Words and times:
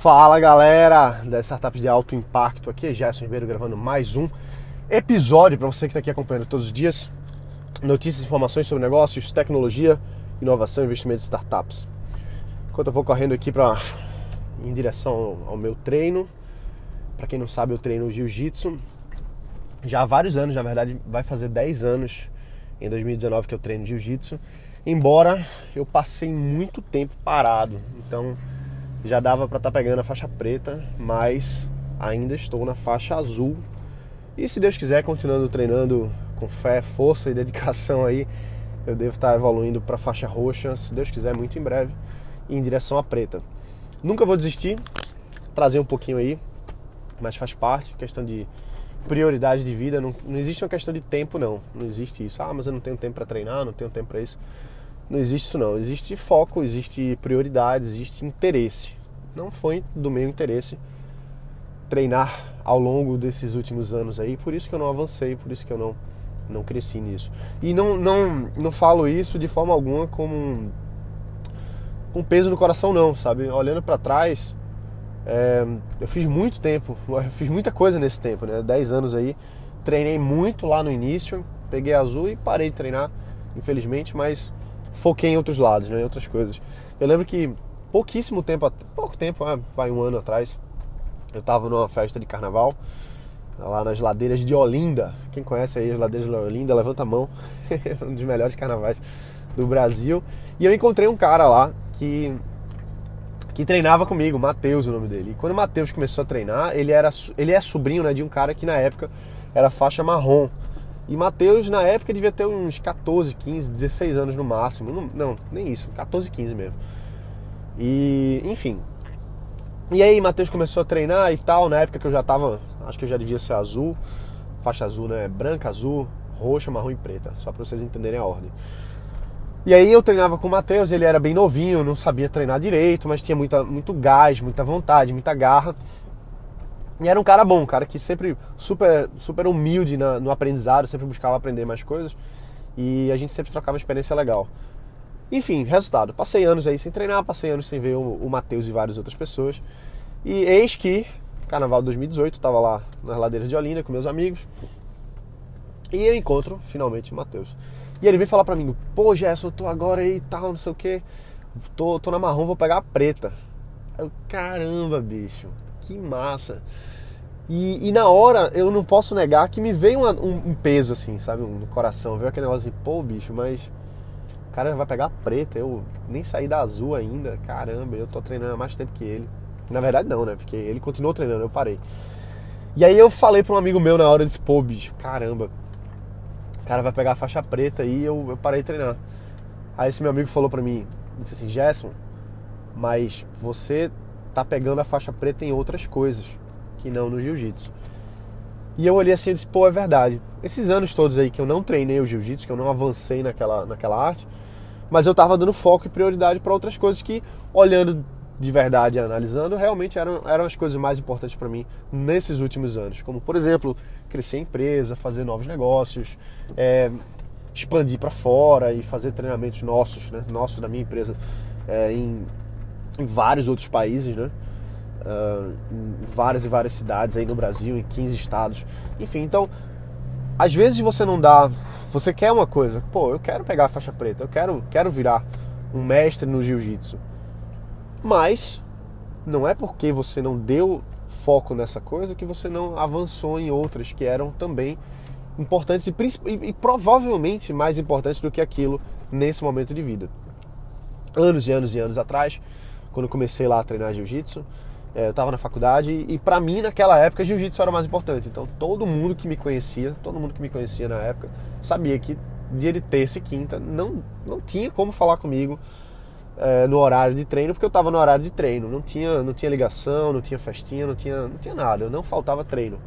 Fala 0.00 0.40
galera 0.40 1.20
das 1.26 1.44
startups 1.44 1.78
de 1.78 1.86
alto 1.86 2.14
impacto, 2.14 2.70
aqui 2.70 2.86
é 2.86 2.92
Gerson 2.94 3.26
Ribeiro 3.26 3.46
gravando 3.46 3.76
mais 3.76 4.16
um 4.16 4.30
episódio 4.88 5.58
para 5.58 5.66
você 5.66 5.86
que 5.86 5.90
está 5.90 5.98
aqui 5.98 6.10
acompanhando 6.10 6.46
todos 6.46 6.64
os 6.64 6.72
dias. 6.72 7.12
Notícias 7.82 8.22
e 8.22 8.24
informações 8.24 8.66
sobre 8.66 8.82
negócios, 8.82 9.30
tecnologia, 9.30 10.00
inovação 10.40 10.84
investimento 10.84 11.18
de 11.18 11.24
startups. 11.24 11.86
Enquanto 12.70 12.86
eu 12.86 12.94
vou 12.94 13.04
correndo 13.04 13.34
aqui 13.34 13.52
para 13.52 13.78
em 14.64 14.72
direção 14.72 15.44
ao 15.46 15.58
meu 15.58 15.74
treino, 15.74 16.26
para 17.18 17.26
quem 17.26 17.38
não 17.38 17.46
sabe, 17.46 17.74
eu 17.74 17.78
treino 17.78 18.10
jiu-jitsu 18.10 18.78
já 19.84 20.00
há 20.00 20.06
vários 20.06 20.38
anos, 20.38 20.54
na 20.54 20.62
verdade 20.62 20.98
vai 21.06 21.22
fazer 21.22 21.50
10 21.50 21.84
anos 21.84 22.30
em 22.80 22.88
2019 22.88 23.46
que 23.46 23.54
eu 23.54 23.58
treino 23.58 23.84
jiu-jitsu. 23.84 24.40
Embora 24.86 25.44
eu 25.76 25.84
passei 25.84 26.32
muito 26.32 26.80
tempo 26.80 27.14
parado, 27.22 27.78
então 27.98 28.34
já 29.04 29.20
dava 29.20 29.48
para 29.48 29.56
estar 29.56 29.70
tá 29.70 29.78
pegando 29.78 30.00
a 30.00 30.04
faixa 30.04 30.28
preta, 30.28 30.84
mas 30.98 31.70
ainda 31.98 32.34
estou 32.34 32.64
na 32.64 32.74
faixa 32.74 33.16
azul. 33.16 33.56
E 34.36 34.48
se 34.48 34.60
Deus 34.60 34.76
quiser, 34.76 35.02
continuando 35.02 35.48
treinando 35.48 36.10
com 36.36 36.48
fé, 36.48 36.82
força 36.82 37.30
e 37.30 37.34
dedicação 37.34 38.04
aí, 38.04 38.26
eu 38.86 38.94
devo 38.94 39.14
estar 39.14 39.30
tá 39.30 39.34
evoluindo 39.34 39.80
para 39.80 39.98
faixa 39.98 40.26
roxa, 40.26 40.74
se 40.76 40.94
Deus 40.94 41.10
quiser, 41.10 41.36
muito 41.36 41.58
em 41.58 41.62
breve, 41.62 41.94
em 42.48 42.60
direção 42.60 42.98
à 42.98 43.02
preta. 43.02 43.42
Nunca 44.02 44.24
vou 44.24 44.36
desistir, 44.36 44.78
trazer 45.54 45.78
um 45.78 45.84
pouquinho 45.84 46.16
aí, 46.16 46.38
mas 47.20 47.36
faz 47.36 47.52
parte, 47.52 47.94
questão 47.94 48.24
de 48.24 48.46
prioridade 49.06 49.64
de 49.64 49.74
vida, 49.74 50.00
não, 50.00 50.14
não 50.26 50.38
existe 50.38 50.62
uma 50.62 50.68
questão 50.68 50.92
de 50.92 51.00
tempo 51.00 51.38
não, 51.38 51.60
não 51.74 51.86
existe 51.86 52.24
isso. 52.24 52.42
Ah, 52.42 52.52
mas 52.52 52.66
eu 52.66 52.72
não 52.72 52.80
tenho 52.80 52.96
tempo 52.96 53.14
para 53.14 53.26
treinar, 53.26 53.64
não 53.64 53.72
tenho 53.72 53.90
tempo 53.90 54.08
para 54.08 54.20
isso. 54.20 54.38
Não 55.10 55.18
existe 55.18 55.48
isso 55.48 55.58
não. 55.58 55.76
Existe 55.76 56.14
foco, 56.14 56.62
existe 56.62 57.18
prioridade, 57.20 57.84
existe 57.84 58.24
interesse. 58.24 58.94
Não 59.34 59.50
foi 59.50 59.82
do 59.94 60.10
meu 60.10 60.28
interesse 60.28 60.78
treinar 61.88 62.54
ao 62.64 62.78
longo 62.78 63.18
desses 63.18 63.56
últimos 63.56 63.92
anos 63.92 64.20
aí, 64.20 64.36
por 64.36 64.54
isso 64.54 64.68
que 64.68 64.74
eu 64.74 64.78
não 64.78 64.88
avancei, 64.88 65.34
por 65.34 65.50
isso 65.50 65.66
que 65.66 65.72
eu 65.72 65.78
não 65.78 65.96
não 66.48 66.62
cresci 66.62 67.00
nisso. 67.00 67.30
E 67.60 67.74
não 67.74 67.96
não 67.96 68.50
não 68.56 68.72
falo 68.72 69.08
isso 69.08 69.38
de 69.38 69.48
forma 69.48 69.72
alguma 69.72 70.06
como 70.06 70.70
com 72.12 72.22
peso 72.22 72.50
no 72.50 72.56
coração 72.56 72.92
não, 72.92 73.14
sabe? 73.14 73.48
Olhando 73.48 73.82
para 73.82 73.98
trás, 73.98 74.54
é, 75.26 75.66
eu 76.00 76.08
fiz 76.08 76.26
muito 76.26 76.60
tempo, 76.60 76.96
eu 77.08 77.22
fiz 77.24 77.48
muita 77.48 77.72
coisa 77.72 77.98
nesse 77.98 78.20
tempo, 78.20 78.46
né? 78.46 78.62
10 78.62 78.92
anos 78.92 79.14
aí, 79.14 79.36
treinei 79.84 80.18
muito 80.18 80.66
lá 80.66 80.82
no 80.82 80.90
início, 80.90 81.44
peguei 81.70 81.94
azul 81.94 82.28
e 82.28 82.36
parei 82.36 82.70
de 82.70 82.76
treinar, 82.76 83.10
infelizmente, 83.56 84.16
mas 84.16 84.52
foquei 84.92 85.30
em 85.30 85.36
outros 85.36 85.58
lados, 85.58 85.88
né, 85.88 86.00
em 86.00 86.04
outras 86.04 86.26
coisas. 86.26 86.60
Eu 86.98 87.06
lembro 87.06 87.24
que 87.24 87.50
pouquíssimo 87.90 88.42
tempo, 88.42 88.70
pouco 88.94 89.16
tempo, 89.16 89.44
ah, 89.44 89.58
vai 89.74 89.90
um 89.90 90.00
ano 90.02 90.18
atrás, 90.18 90.58
eu 91.32 91.40
estava 91.40 91.68
numa 91.68 91.88
festa 91.88 92.18
de 92.18 92.26
carnaval 92.26 92.72
lá 93.58 93.84
nas 93.84 94.00
ladeiras 94.00 94.44
de 94.44 94.54
Olinda. 94.54 95.14
Quem 95.32 95.42
conhece 95.42 95.78
aí 95.78 95.90
as 95.90 95.98
ladeiras 95.98 96.28
de 96.28 96.34
Olinda, 96.34 96.74
levanta 96.74 97.02
a 97.02 97.06
mão. 97.06 97.28
um 98.02 98.14
dos 98.14 98.22
melhores 98.22 98.54
carnavais 98.54 99.00
do 99.56 99.66
Brasil. 99.66 100.22
E 100.58 100.64
eu 100.64 100.72
encontrei 100.72 101.08
um 101.08 101.16
cara 101.16 101.46
lá 101.48 101.72
que 101.98 102.34
que 103.52 103.64
treinava 103.64 104.06
comigo, 104.06 104.38
Matheus 104.38 104.86
o 104.86 104.92
nome 104.92 105.08
dele. 105.08 105.32
E 105.32 105.34
quando 105.34 105.52
o 105.52 105.56
Matheus 105.56 105.92
começou 105.92 106.22
a 106.22 106.24
treinar, 106.24 106.74
ele 106.74 106.92
era 106.92 107.10
ele 107.36 107.52
é 107.52 107.60
sobrinho, 107.60 108.02
né, 108.02 108.14
de 108.14 108.22
um 108.22 108.28
cara 108.28 108.54
que 108.54 108.64
na 108.64 108.76
época 108.76 109.10
era 109.54 109.68
faixa 109.68 110.02
marrom. 110.02 110.48
E 111.10 111.16
Matheus, 111.16 111.68
na 111.68 111.82
época, 111.82 112.14
devia 112.14 112.30
ter 112.30 112.46
uns 112.46 112.78
14, 112.78 113.34
15, 113.34 113.68
16 113.72 114.16
anos 114.16 114.36
no 114.36 114.44
máximo. 114.44 114.92
Não, 114.92 115.10
não, 115.12 115.36
nem 115.50 115.66
isso, 115.66 115.88
14, 115.90 116.30
15 116.30 116.54
mesmo. 116.54 116.76
E, 117.76 118.40
enfim. 118.44 118.78
E 119.90 120.04
aí, 120.04 120.20
Matheus 120.20 120.48
começou 120.48 120.82
a 120.82 120.84
treinar 120.84 121.32
e 121.32 121.36
tal. 121.36 121.68
Na 121.68 121.80
época 121.80 121.98
que 121.98 122.06
eu 122.06 122.12
já 122.12 122.22
tava, 122.22 122.60
acho 122.86 122.96
que 122.96 123.04
eu 123.04 123.08
já 123.08 123.16
devia 123.16 123.40
ser 123.40 123.54
azul. 123.54 123.96
Faixa 124.60 124.84
azul, 124.84 125.08
né? 125.08 125.26
Branca, 125.26 125.68
azul, 125.68 126.06
roxa, 126.38 126.70
marrom 126.70 126.92
e 126.92 126.96
preta. 126.96 127.32
Só 127.34 127.50
pra 127.50 127.64
vocês 127.64 127.82
entenderem 127.82 128.20
a 128.20 128.24
ordem. 128.24 128.52
E 129.66 129.74
aí 129.74 129.92
eu 129.92 130.02
treinava 130.04 130.38
com 130.38 130.46
o 130.46 130.50
Matheus, 130.50 130.92
ele 130.92 131.04
era 131.04 131.18
bem 131.18 131.34
novinho, 131.34 131.82
não 131.82 131.96
sabia 131.96 132.28
treinar 132.28 132.60
direito, 132.60 133.08
mas 133.08 133.20
tinha 133.20 133.34
muita, 133.34 133.64
muito 133.64 133.92
gás, 133.92 134.40
muita 134.40 134.62
vontade, 134.62 135.12
muita 135.12 135.34
garra. 135.34 135.74
E 137.00 137.08
era 137.08 137.18
um 137.18 137.24
cara 137.24 137.44
bom, 137.44 137.62
um 137.62 137.66
cara 137.66 137.86
que 137.86 137.98
sempre 137.98 138.36
super, 138.56 139.08
super 139.18 139.46
humilde 139.46 139.96
na, 139.96 140.20
no 140.20 140.30
aprendizado, 140.30 140.86
sempre 140.86 141.06
buscava 141.06 141.36
aprender 141.36 141.64
mais 141.64 141.82
coisas. 141.82 142.14
E 142.76 143.10
a 143.10 143.16
gente 143.16 143.32
sempre 143.32 143.50
trocava 143.50 143.76
uma 143.76 143.78
experiência 143.78 144.14
legal. 144.14 144.46
Enfim, 145.32 145.64
resultado. 145.64 146.12
Passei 146.12 146.44
anos 146.44 146.66
aí 146.66 146.78
sem 146.78 146.92
treinar, 146.92 147.24
passei 147.24 147.50
anos 147.50 147.66
sem 147.66 147.80
ver 147.80 147.96
o, 147.96 148.00
o 148.00 148.28
Matheus 148.28 148.66
e 148.66 148.72
várias 148.72 148.98
outras 148.98 149.14
pessoas. 149.14 149.62
E 150.24 150.32
eis 150.32 150.76
que, 150.76 151.06
carnaval 151.48 151.80
de 151.80 151.86
2018, 151.86 152.34
estava 152.34 152.60
lá 152.60 152.82
nas 153.02 153.16
ladeiras 153.16 153.48
de 153.48 153.56
Olinda 153.56 153.82
com 153.82 153.92
meus 153.92 154.06
amigos. 154.06 154.46
E 155.92 156.04
eu 156.04 156.14
encontro 156.14 156.60
finalmente 156.64 157.12
o 157.12 157.14
Matheus. 157.14 157.56
E 158.02 158.08
ele 158.08 158.18
vem 158.18 158.26
falar 158.26 158.44
pra 158.44 158.56
mim: 158.56 158.74
Pô, 158.94 159.14
Gerson, 159.14 159.48
eu 159.48 159.52
tô 159.52 159.66
agora 159.66 160.02
aí 160.02 160.16
e 160.16 160.20
tal, 160.20 160.48
não 160.48 160.56
sei 160.56 160.72
o 160.72 160.74
que. 160.74 161.02
Tô, 161.76 161.98
tô 161.98 162.10
na 162.10 162.18
marrom, 162.18 162.46
vou 162.46 162.56
pegar 162.56 162.76
a 162.78 162.82
preta. 162.82 163.32
Eu, 163.98 164.10
caramba, 164.28 165.00
bicho, 165.00 165.48
que 165.80 165.94
massa. 165.94 166.62
E, 167.52 167.88
e, 167.88 167.90
na 167.90 168.08
hora 168.08 168.48
eu 168.54 168.70
não 168.70 168.84
posso 168.84 169.12
negar 169.12 169.48
que 169.48 169.60
me 169.60 169.72
veio 169.72 169.98
uma, 169.98 170.12
um, 170.12 170.50
um, 170.50 170.54
peso 170.54 170.92
assim, 170.92 171.18
sabe, 171.18 171.42
no 171.42 171.66
coração. 171.66 172.16
Veio 172.16 172.28
aquele 172.28 172.46
negócio 172.46 172.68
assim, 172.68 172.78
pô, 172.84 173.02
bicho, 173.02 173.34
mas 173.34 173.68
o 174.48 174.54
cara 174.54 174.72
vai 174.76 174.86
pegar 174.86 175.10
preta, 175.24 175.58
eu 175.58 175.82
nem 176.08 176.22
saí 176.22 176.46
da 176.46 176.60
azul 176.60 176.94
ainda, 176.94 177.36
caramba, 177.48 177.96
eu 177.96 178.06
tô 178.06 178.22
treinando 178.22 178.54
há 178.54 178.56
mais 178.56 178.76
tempo 178.76 178.92
que 178.94 179.02
ele. 179.02 179.28
Na 179.68 179.80
verdade 179.80 180.08
não, 180.08 180.24
né? 180.24 180.36
Porque 180.36 180.54
ele 180.54 180.78
continuou 180.78 181.12
treinando, 181.12 181.42
eu 181.42 181.50
parei. 181.50 181.76
E 182.76 182.84
aí 182.84 182.96
eu 182.96 183.10
falei 183.10 183.42
para 183.42 183.52
um 183.52 183.58
amigo 183.58 183.80
meu 183.80 183.98
na 183.98 184.08
hora, 184.08 184.24
disse, 184.24 184.38
pô, 184.38 184.62
bicho, 184.62 184.94
caramba, 184.94 185.50
o 186.62 186.66
cara 186.66 186.82
vai 186.82 186.92
pegar 186.92 187.12
a 187.12 187.16
faixa 187.16 187.42
preta 187.42 187.82
e 187.82 188.04
eu, 188.04 188.26
eu 188.28 188.36
parei 188.36 188.60
de 188.60 188.66
treinar. 188.66 188.96
Aí 189.76 189.88
esse 189.88 190.00
meu 190.04 190.10
amigo 190.12 190.28
falou 190.28 190.48
para 190.48 190.62
mim, 190.62 190.86
disse 191.18 191.34
assim, 191.34 191.48
Gerson, 191.48 191.90
mas 192.76 193.26
você 193.34 193.90
tá 194.32 194.44
pegando 194.44 194.80
a 194.80 194.84
faixa 194.84 195.12
preta 195.12 195.44
em 195.44 195.50
outras 195.50 195.84
coisas 195.84 196.38
que 196.80 196.90
não 196.90 197.08
no 197.10 197.20
jiu-jitsu. 197.20 197.70
E 198.78 198.86
eu 198.86 198.94
olhei 198.94 199.12
assim 199.12 199.30
e 199.30 199.34
disse, 199.34 199.46
pô, 199.46 199.66
é 199.66 199.70
verdade. 199.70 200.20
Esses 200.42 200.70
anos 200.70 200.94
todos 200.94 201.18
aí 201.18 201.30
que 201.30 201.40
eu 201.40 201.46
não 201.46 201.62
treinei 201.62 202.00
o 202.00 202.06
jiu-jitsu, 202.06 202.46
que 202.46 202.52
eu 202.52 202.56
não 202.56 202.68
avancei 202.68 203.22
naquela, 203.22 203.66
naquela 203.66 203.96
arte, 203.96 204.26
mas 204.90 205.06
eu 205.06 205.14
tava 205.14 205.36
dando 205.36 205.52
foco 205.52 205.86
e 205.86 205.90
prioridade 205.90 206.40
para 206.40 206.52
outras 206.52 206.78
coisas 206.78 207.02
que, 207.02 207.22
olhando 207.52 208.04
de 208.38 208.50
verdade 208.50 208.96
e 208.96 209.00
analisando, 209.00 209.54
realmente 209.54 209.98
eram, 209.98 210.22
eram 210.26 210.46
as 210.46 210.56
coisas 210.56 210.76
mais 210.78 210.98
importantes 210.98 211.36
para 211.36 211.46
mim 211.46 211.66
nesses 211.92 212.40
últimos 212.40 212.78
anos. 212.78 213.02
Como, 213.02 213.20
por 213.20 213.36
exemplo, 213.36 213.76
crescer 214.08 214.38
a 214.38 214.40
empresa, 214.40 214.96
fazer 214.96 215.24
novos 215.24 215.46
negócios, 215.46 216.16
é, 216.56 216.90
expandir 217.54 217.98
para 217.98 218.10
fora 218.10 218.72
e 218.72 218.82
fazer 218.82 219.12
treinamentos 219.12 219.62
nossos, 219.62 220.10
né? 220.10 220.24
Nossos 220.32 220.58
da 220.58 220.68
minha 220.68 220.82
empresa 220.82 221.14
é, 221.68 221.92
em, 221.92 222.24
em 222.98 223.04
vários 223.04 223.46
outros 223.46 223.68
países, 223.68 224.16
né? 224.16 224.30
Uh, 225.00 225.52
em 225.72 226.06
várias 226.06 226.44
e 226.44 226.48
várias 226.48 226.72
cidades 226.72 227.16
aí 227.16 227.26
no 227.26 227.34
Brasil, 227.34 227.76
em 227.76 227.82
15 227.82 228.14
estados. 228.14 228.66
Enfim, 228.98 229.20
então, 229.20 229.48
às 230.38 230.54
vezes 230.54 230.78
você 230.78 231.04
não 231.04 231.20
dá. 231.20 231.50
Você 231.92 232.12
quer 232.12 232.32
uma 232.32 232.46
coisa, 232.46 232.82
pô, 232.92 233.10
eu 233.10 233.18
quero 233.18 233.44
pegar 233.44 233.66
a 233.66 233.68
faixa 233.68 233.92
preta, 233.92 234.24
eu 234.24 234.28
quero, 234.28 234.64
quero 234.70 234.90
virar 234.90 235.24
um 235.74 235.82
mestre 235.82 236.28
no 236.28 236.42
jiu-jitsu. 236.42 236.98
Mas 238.02 238.62
não 239.26 239.46
é 239.46 239.54
porque 239.54 239.92
você 239.92 240.22
não 240.22 240.38
deu 240.38 240.82
foco 241.08 241.54
nessa 241.54 241.80
coisa 241.80 242.14
que 242.14 242.24
você 242.24 242.48
não 242.48 242.78
avançou 242.78 243.38
em 243.38 243.50
outras 243.50 243.92
que 243.92 244.04
eram 244.04 244.30
também 244.30 244.78
importantes 245.38 245.86
e, 245.86 245.94
e, 246.42 246.52
provavelmente 246.52 247.52
mais 247.52 247.78
importantes 247.78 248.20
do 248.20 248.30
que 248.30 248.40
aquilo 248.40 248.80
nesse 249.10 249.42
momento 249.42 249.74
de 249.74 249.82
vida. 249.82 250.08
Anos 251.16 251.48
e 251.48 251.52
anos 251.52 251.74
e 251.74 251.78
anos 251.80 251.98
atrás, 251.98 252.40
quando 252.92 253.08
comecei 253.08 253.48
lá 253.48 253.60
a 253.60 253.64
treinar 253.64 253.92
jiu-jitsu, 253.92 254.44
eu 254.94 255.10
estava 255.10 255.30
na 255.30 255.38
faculdade 255.38 256.04
e 256.08 256.18
para 256.18 256.40
mim 256.40 256.62
naquela 256.62 256.98
época 256.98 257.24
jiu-jitsu 257.24 257.60
era 257.62 257.70
o 257.70 257.74
mais 257.74 257.86
importante. 257.86 258.28
Então 258.28 258.46
todo 258.58 258.86
mundo 258.86 259.14
que 259.14 259.28
me 259.28 259.36
conhecia, 259.36 259.94
todo 260.02 260.18
mundo 260.18 260.34
que 260.34 260.42
me 260.42 260.48
conhecia 260.48 260.88
na 260.88 260.96
época, 260.96 261.28
sabia 261.60 261.98
que 261.98 262.18
dia 262.52 262.72
de 262.72 262.80
terça 262.80 263.18
e 263.18 263.20
quinta 263.20 263.58
não, 263.58 264.02
não 264.26 264.40
tinha 264.40 264.70
como 264.70 264.90
falar 264.90 265.16
comigo 265.16 265.58
é, 266.36 266.66
no 266.66 266.78
horário 266.78 267.14
de 267.14 267.24
treino, 267.24 267.52
porque 267.52 267.64
eu 267.64 267.68
estava 267.68 267.90
no 267.90 267.98
horário 267.98 268.24
de 268.24 268.30
treino. 268.30 268.68
Não 268.68 268.80
tinha, 268.80 269.22
não 269.22 269.32
tinha 269.32 269.50
ligação, 269.50 270.12
não 270.12 270.20
tinha 270.20 270.38
festinha, 270.38 270.86
não 270.86 270.94
tinha, 270.94 271.28
não 271.28 271.36
tinha 271.38 271.54
nada. 271.54 271.84
Eu 271.84 271.90
não 271.90 272.02
faltava 272.02 272.42
treino. 272.42 272.78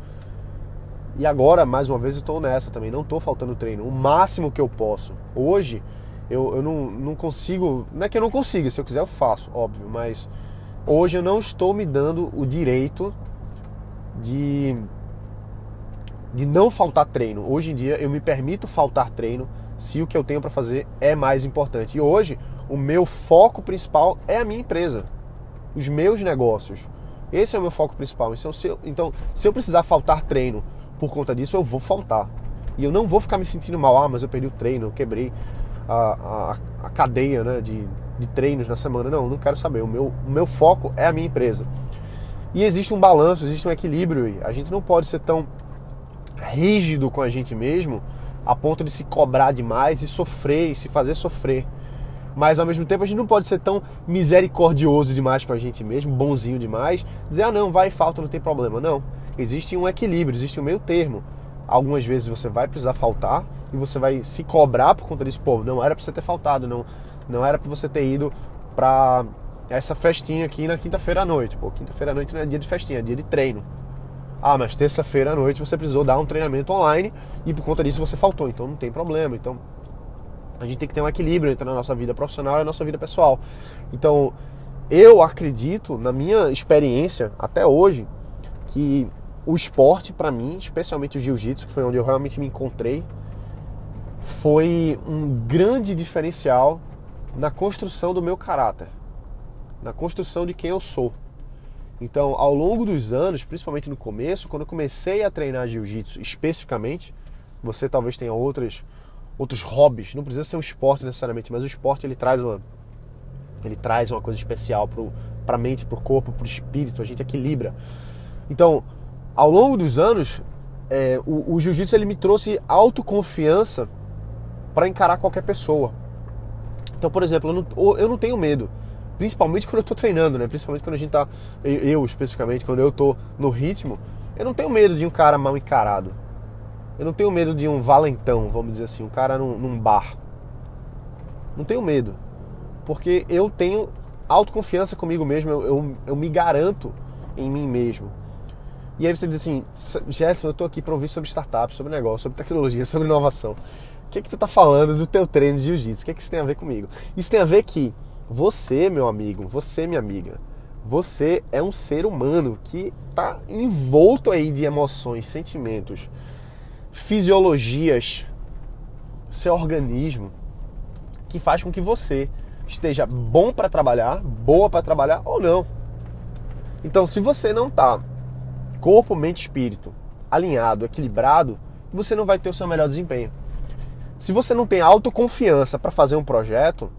E 1.18 1.26
agora, 1.26 1.66
mais 1.66 1.90
uma 1.90 2.00
vez, 2.00 2.16
eu 2.16 2.22
estou 2.22 2.42
nessa 2.42 2.72
também. 2.72 2.90
Não 2.90 3.02
estou 3.02 3.20
faltando 3.20 3.56
treino. 3.56 3.88
O 3.88 3.92
máximo 3.92 4.52
que 4.52 4.60
eu 4.60 4.68
posso. 4.68 5.14
Hoje, 5.36 5.84
eu, 6.30 6.56
eu 6.56 6.62
não, 6.64 6.90
não 6.90 7.16
consigo. 7.16 7.88
Não 7.94 8.06
é 8.06 8.10
que 8.10 8.18
eu 8.18 8.22
não 8.22 8.32
consiga, 8.32 8.70
se 8.72 8.82
eu 8.82 8.86
quiser 8.86 9.02
eu 9.02 9.06
faço, 9.06 9.52
óbvio, 9.54 9.88
mas 9.88 10.28
Hoje 10.86 11.18
eu 11.18 11.24
não 11.24 11.40
estou 11.40 11.74
me 11.74 11.86
dando 11.86 12.30
o 12.38 12.46
direito 12.46 13.14
de 14.22 14.76
de 16.34 16.46
não 16.46 16.70
faltar 16.70 17.06
treino. 17.06 17.50
Hoje 17.50 17.72
em 17.72 17.76
dia 17.76 17.96
eu 17.98 18.10
me 18.10 18.20
permito 18.20 18.68
faltar 18.68 19.10
treino 19.12 19.48
se 19.78 20.02
o 20.02 20.08
que 20.08 20.18
eu 20.18 20.24
tenho 20.24 20.42
para 20.42 20.50
fazer 20.50 20.86
é 21.00 21.16
mais 21.16 21.46
importante. 21.46 21.98
E 21.98 22.02
hoje 22.02 22.38
o 22.68 22.76
meu 22.76 23.06
foco 23.06 23.62
principal 23.62 24.18
é 24.28 24.38
a 24.40 24.46
minha 24.46 24.60
empresa, 24.60 25.06
os 25.74 25.88
meus 25.88 26.22
negócios. 26.22 26.82
Esse 27.32 27.56
é 27.56 27.60
o 27.60 27.62
meu 27.62 27.72
foco 27.72 27.96
principal. 27.96 28.34
Então 28.34 28.52
se, 28.52 28.68
eu, 28.68 28.80
então, 28.84 29.14
se 29.34 29.48
eu 29.48 29.54
precisar 29.54 29.84
faltar 29.84 30.24
treino 30.24 30.64
por 31.00 31.12
conta 31.14 31.34
disso, 31.34 31.56
eu 31.56 31.64
vou 31.64 31.80
faltar. 31.80 32.30
E 32.78 32.84
eu 32.84 32.92
não 32.92 33.08
vou 33.08 33.22
ficar 33.22 33.38
me 33.38 33.46
sentindo 33.46 33.80
mal, 33.80 33.98
ah, 34.04 34.10
mas 34.10 34.22
eu 34.22 34.28
perdi 34.28 34.48
o 34.48 34.52
treino, 34.52 34.88
eu 34.88 34.92
quebrei 34.92 35.32
a, 35.88 35.94
a, 35.94 36.88
a 36.88 36.90
cadeia 36.90 37.44
né, 37.44 37.62
de, 37.62 37.88
de 38.20 38.28
treinos 38.28 38.68
na 38.68 38.76
semana. 38.76 39.10
Não, 39.10 39.30
não 39.30 39.38
quero 39.38 39.58
saber. 39.58 39.82
O 39.82 39.88
meu, 39.88 40.14
o 40.26 40.30
meu 40.30 40.46
foco 40.46 40.94
é 40.96 41.06
a 41.06 41.14
minha 41.14 41.28
empresa. 41.28 41.66
E 42.54 42.64
existe 42.64 42.94
um 42.94 43.00
balanço, 43.00 43.46
existe 43.46 43.68
um 43.68 43.72
equilíbrio. 43.72 44.38
A 44.44 44.52
gente 44.52 44.72
não 44.72 44.82
pode 44.82 45.08
ser 45.08 45.20
tão 45.20 45.48
rígido 46.38 47.10
com 47.10 47.22
a 47.22 47.30
gente 47.30 47.56
mesmo 47.56 48.02
a 48.46 48.56
ponto 48.56 48.84
de 48.84 48.92
se 48.92 49.04
cobrar 49.04 49.52
demais 49.52 50.02
e 50.02 50.08
sofrer 50.08 50.72
e 50.72 50.76
se 50.76 50.90
fazer 50.90 51.16
sofrer. 51.16 51.66
Mas 52.36 52.60
ao 52.60 52.66
mesmo 52.66 52.86
tempo 52.86 53.04
a 53.04 53.08
gente 53.08 53.18
não 53.18 53.28
pode 53.28 53.48
ser 53.48 53.60
tão 53.60 53.82
misericordioso 54.08 55.14
demais 55.14 55.46
com 55.46 55.54
a 55.54 55.58
gente 55.58 55.84
mesmo, 55.84 56.14
bonzinho 56.14 56.58
demais, 56.58 57.06
dizer, 57.30 57.44
ah 57.44 57.52
não, 57.52 57.72
vai 57.72 57.90
falta, 57.90 58.22
não 58.22 58.30
tem 58.30 58.42
problema. 58.42 58.82
Não. 58.82 59.04
Existe 59.38 59.78
um 59.78 59.88
equilíbrio, 59.88 60.36
existe 60.36 60.60
um 60.60 60.64
meio 60.64 60.80
termo. 60.80 61.24
Algumas 61.68 62.06
vezes 62.06 62.28
você 62.28 62.50
vai 62.50 62.68
precisar 62.68 62.94
faltar 62.94 63.46
e 63.72 63.78
você 63.78 63.98
vai 63.98 64.24
se 64.24 64.44
cobrar 64.44 64.94
por 64.96 65.08
conta 65.08 65.24
disso. 65.24 65.40
Pô, 65.42 65.64
não 65.64 65.84
era 65.84 65.96
pra 65.96 66.04
você 66.04 66.12
ter 66.12 66.22
faltado, 66.22 66.68
não, 66.68 66.86
não 67.28 67.46
era 67.46 67.58
pra 67.58 67.70
você 67.70 67.88
ter 67.88 68.06
ido 68.06 68.32
pra 68.76 69.26
essa 69.70 69.96
festinha 69.96 70.46
aqui 70.46 70.68
na 70.68 70.78
quinta-feira 70.78 71.22
à 71.22 71.26
noite. 71.26 71.58
Pô, 71.58 71.72
quinta-feira 71.72 72.12
à 72.12 72.16
noite 72.16 72.34
não 72.34 72.42
é 72.42 72.46
dia 72.46 72.60
de 72.60 72.68
festinha, 72.68 73.00
é 73.00 73.02
dia 73.02 73.16
de 73.16 73.24
treino. 73.24 73.64
Ah, 74.42 74.58
mas 74.58 74.76
terça-feira 74.76 75.32
à 75.32 75.36
noite 75.36 75.60
você 75.60 75.78
precisou 75.78 76.04
dar 76.04 76.20
um 76.20 76.26
treinamento 76.26 76.74
online 76.74 77.14
e 77.46 77.54
por 77.54 77.64
conta 77.64 77.84
disso 77.84 78.00
você 78.00 78.18
faltou, 78.18 78.50
então 78.50 78.68
não 78.68 78.76
tem 78.76 78.92
problema. 78.92 79.36
Então 79.36 79.58
a 80.60 80.66
gente 80.66 80.78
tem 80.78 80.88
que 80.88 80.94
ter 80.94 81.02
um 81.02 81.08
equilíbrio 81.08 81.52
entre 81.52 81.68
a 81.68 81.74
nossa 81.74 81.96
vida 81.96 82.14
profissional 82.14 82.58
e 82.58 82.62
a 82.62 82.66
nossa 82.66 82.84
vida 82.84 82.98
pessoal. 82.98 83.40
Então 83.92 84.34
eu 84.92 85.22
acredito, 85.22 85.98
na 85.98 86.12
minha 86.12 86.52
experiência 86.52 87.32
até 87.40 87.66
hoje, 87.66 88.06
que 88.68 89.08
o 89.46 89.56
esporte 89.56 90.12
para 90.12 90.30
mim, 90.30 90.58
especialmente 90.58 91.18
o 91.18 91.22
jiu-jitsu, 91.22 91.68
que 91.68 91.74
foi 91.74 91.84
onde 91.84 91.98
eu 91.98 92.04
realmente 92.04 92.40
me 92.40 92.48
encontrei, 92.48 93.04
foi 94.20 95.00
um 95.08 95.46
grande 95.48 95.96
diferencial 95.96 96.80
na 97.36 97.50
construção 97.50 98.14
do 98.14 98.22
meu 98.22 98.38
caráter, 98.38 98.88
na 99.82 99.92
construção 99.92 100.46
de 100.46 100.54
quem 100.54 100.70
eu 100.70 100.80
sou. 100.80 101.14
Então, 102.00 102.36
ao 102.36 102.54
longo 102.54 102.86
dos 102.86 103.14
anos, 103.14 103.44
principalmente 103.44 103.90
no 103.90 103.96
começo, 103.96 104.48
quando 104.48 104.64
eu 104.64 104.68
comecei 104.68 105.24
a 105.24 105.32
treinar 105.32 105.68
jiu-jitsu 105.68 106.22
especificamente, 106.22 107.14
você 107.64 107.88
talvez 107.88 108.18
tenha 108.18 108.34
outros 108.34 108.84
outros 109.36 109.64
hobbies, 109.64 110.14
não 110.14 110.24
precisa 110.24 110.44
ser 110.44 110.58
um 110.58 110.60
esporte 110.60 111.04
necessariamente, 111.04 111.52
mas 111.52 111.64
o 111.64 111.66
esporte 111.66 112.06
ele 112.06 112.14
traz 112.14 112.40
uma 112.40 112.62
ele 113.64 113.76
traz 113.76 114.12
uma 114.12 114.22
coisa 114.22 114.38
especial 114.38 114.88
para 115.46 115.56
a 115.56 115.58
mente, 115.58 115.86
para 115.86 115.98
o 115.98 116.02
corpo, 116.02 116.32
para 116.32 116.44
o 116.44 116.46
espírito, 116.46 117.02
a 117.02 117.06
gente 117.06 117.22
equilibra. 117.22 117.74
Então, 118.50 118.84
ao 119.36 119.50
longo 119.50 119.78
dos 119.78 119.98
anos, 119.98 120.44
é, 120.90 121.20
o, 121.26 121.56
o 121.56 121.60
jiu-jitsu 121.60 121.96
ele 121.96 122.06
me 122.06 122.16
trouxe 122.16 122.60
autoconfiança 122.68 123.88
para 124.76 124.88
encarar 124.88 125.18
qualquer 125.18 125.44
pessoa. 125.44 125.94
Então, 127.04 127.12
por 127.12 127.22
exemplo, 127.22 127.50
eu 127.50 127.54
não, 127.54 127.98
eu 127.98 128.08
não 128.08 128.18
tenho 128.18 128.38
medo 128.38 128.70
Principalmente 129.18 129.68
quando 129.68 129.78
eu 129.78 129.84
tô 129.84 129.96
treinando, 129.96 130.38
né? 130.38 130.48
Principalmente 130.48 130.84
quando 130.84 130.96
a 130.96 130.98
gente 130.98 131.12
tá. 131.12 131.28
Eu, 131.64 132.04
especificamente, 132.04 132.66
quando 132.66 132.80
eu 132.80 132.92
tô 132.92 133.16
no 133.38 133.50
ritmo, 133.50 134.00
eu 134.36 134.44
não 134.44 134.54
tenho 134.54 134.70
medo 134.70 134.96
de 134.96 135.06
um 135.06 135.10
cara 135.10 135.38
mal 135.38 135.56
encarado. 135.56 136.12
Eu 136.98 137.06
não 137.06 137.14
tenho 137.14 137.32
medo 137.32 137.54
de 137.54 137.68
um 137.68 137.80
valentão, 137.80 138.50
vamos 138.50 138.74
dizer 138.74 138.86
assim, 138.86 139.04
um 139.04 139.10
cara 139.10 139.38
num, 139.38 139.58
num 139.58 139.80
bar. 139.80 140.18
Não 141.56 141.64
tenho 141.64 141.82
medo. 141.82 142.16
Porque 142.86 143.26
eu 143.30 143.50
tenho 143.50 143.90
autoconfiança 144.28 144.96
comigo 144.96 145.24
mesmo, 145.24 145.52
eu, 145.52 145.62
eu, 145.62 145.98
eu 146.08 146.16
me 146.16 146.30
garanto 146.30 146.92
em 147.38 147.50
mim 147.50 147.68
mesmo. 147.68 148.12
E 149.00 149.08
aí 149.08 149.16
você 149.16 149.28
diz 149.28 149.42
assim, 149.42 149.64
Jéssica, 150.08 150.48
eu 150.48 150.54
tô 150.54 150.66
aqui 150.66 150.82
para 150.82 150.94
ouvir 150.94 151.08
sobre 151.08 151.30
startup, 151.30 151.74
sobre 151.74 151.92
negócio, 151.92 152.24
sobre 152.24 152.38
tecnologia, 152.38 152.86
sobre 152.86 153.08
inovação. 153.08 153.56
Que 154.14 154.22
que 154.22 154.30
tu 154.30 154.38
tá 154.38 154.46
falando 154.46 154.96
do 154.96 155.08
teu 155.08 155.26
treino 155.26 155.58
de 155.58 155.66
jiu-jitsu? 155.66 156.04
O 156.04 156.06
que 156.06 156.14
que 156.14 156.22
isso 156.22 156.30
tem 156.30 156.40
a 156.40 156.44
ver 156.44 156.54
comigo? 156.54 156.88
Isso 157.18 157.32
tem 157.32 157.40
a 157.40 157.46
ver 157.46 157.64
que 157.64 157.92
você, 158.30 158.88
meu 158.88 159.08
amigo, 159.08 159.48
você, 159.48 159.88
minha 159.88 160.00
amiga, 160.00 160.40
você 160.86 161.44
é 161.52 161.64
um 161.64 161.72
ser 161.72 162.06
humano 162.06 162.60
que 162.64 162.94
está 163.10 163.40
envolto 163.50 164.30
aí 164.30 164.52
de 164.52 164.66
emoções, 164.66 165.26
sentimentos, 165.26 166.12
fisiologias, 166.92 168.28
seu 169.32 169.56
organismo, 169.56 170.32
que 171.28 171.40
faz 171.40 171.64
com 171.64 171.72
que 171.72 171.82
você 171.82 172.30
esteja 172.68 173.08
bom 173.08 173.52
para 173.52 173.68
trabalhar, 173.68 174.22
boa 174.22 174.70
para 174.70 174.84
trabalhar 174.84 175.24
ou 175.26 175.42
não. 175.42 175.66
Então, 176.84 177.08
se 177.08 177.20
você 177.20 177.52
não 177.52 177.68
está 177.68 178.00
corpo, 178.80 179.16
mente, 179.16 179.42
espírito 179.42 179.92
alinhado, 180.30 180.86
equilibrado, 180.86 181.58
você 181.92 182.16
não 182.16 182.26
vai 182.26 182.38
ter 182.38 182.52
o 182.52 182.54
seu 182.54 182.68
melhor 182.68 182.88
desempenho. 182.88 183.32
Se 184.24 184.32
você 184.32 184.54
não 184.54 184.66
tem 184.66 184.80
autoconfiança 184.80 185.78
para 185.78 185.92
fazer 185.92 186.16
um 186.16 186.24
projeto, 186.24 186.90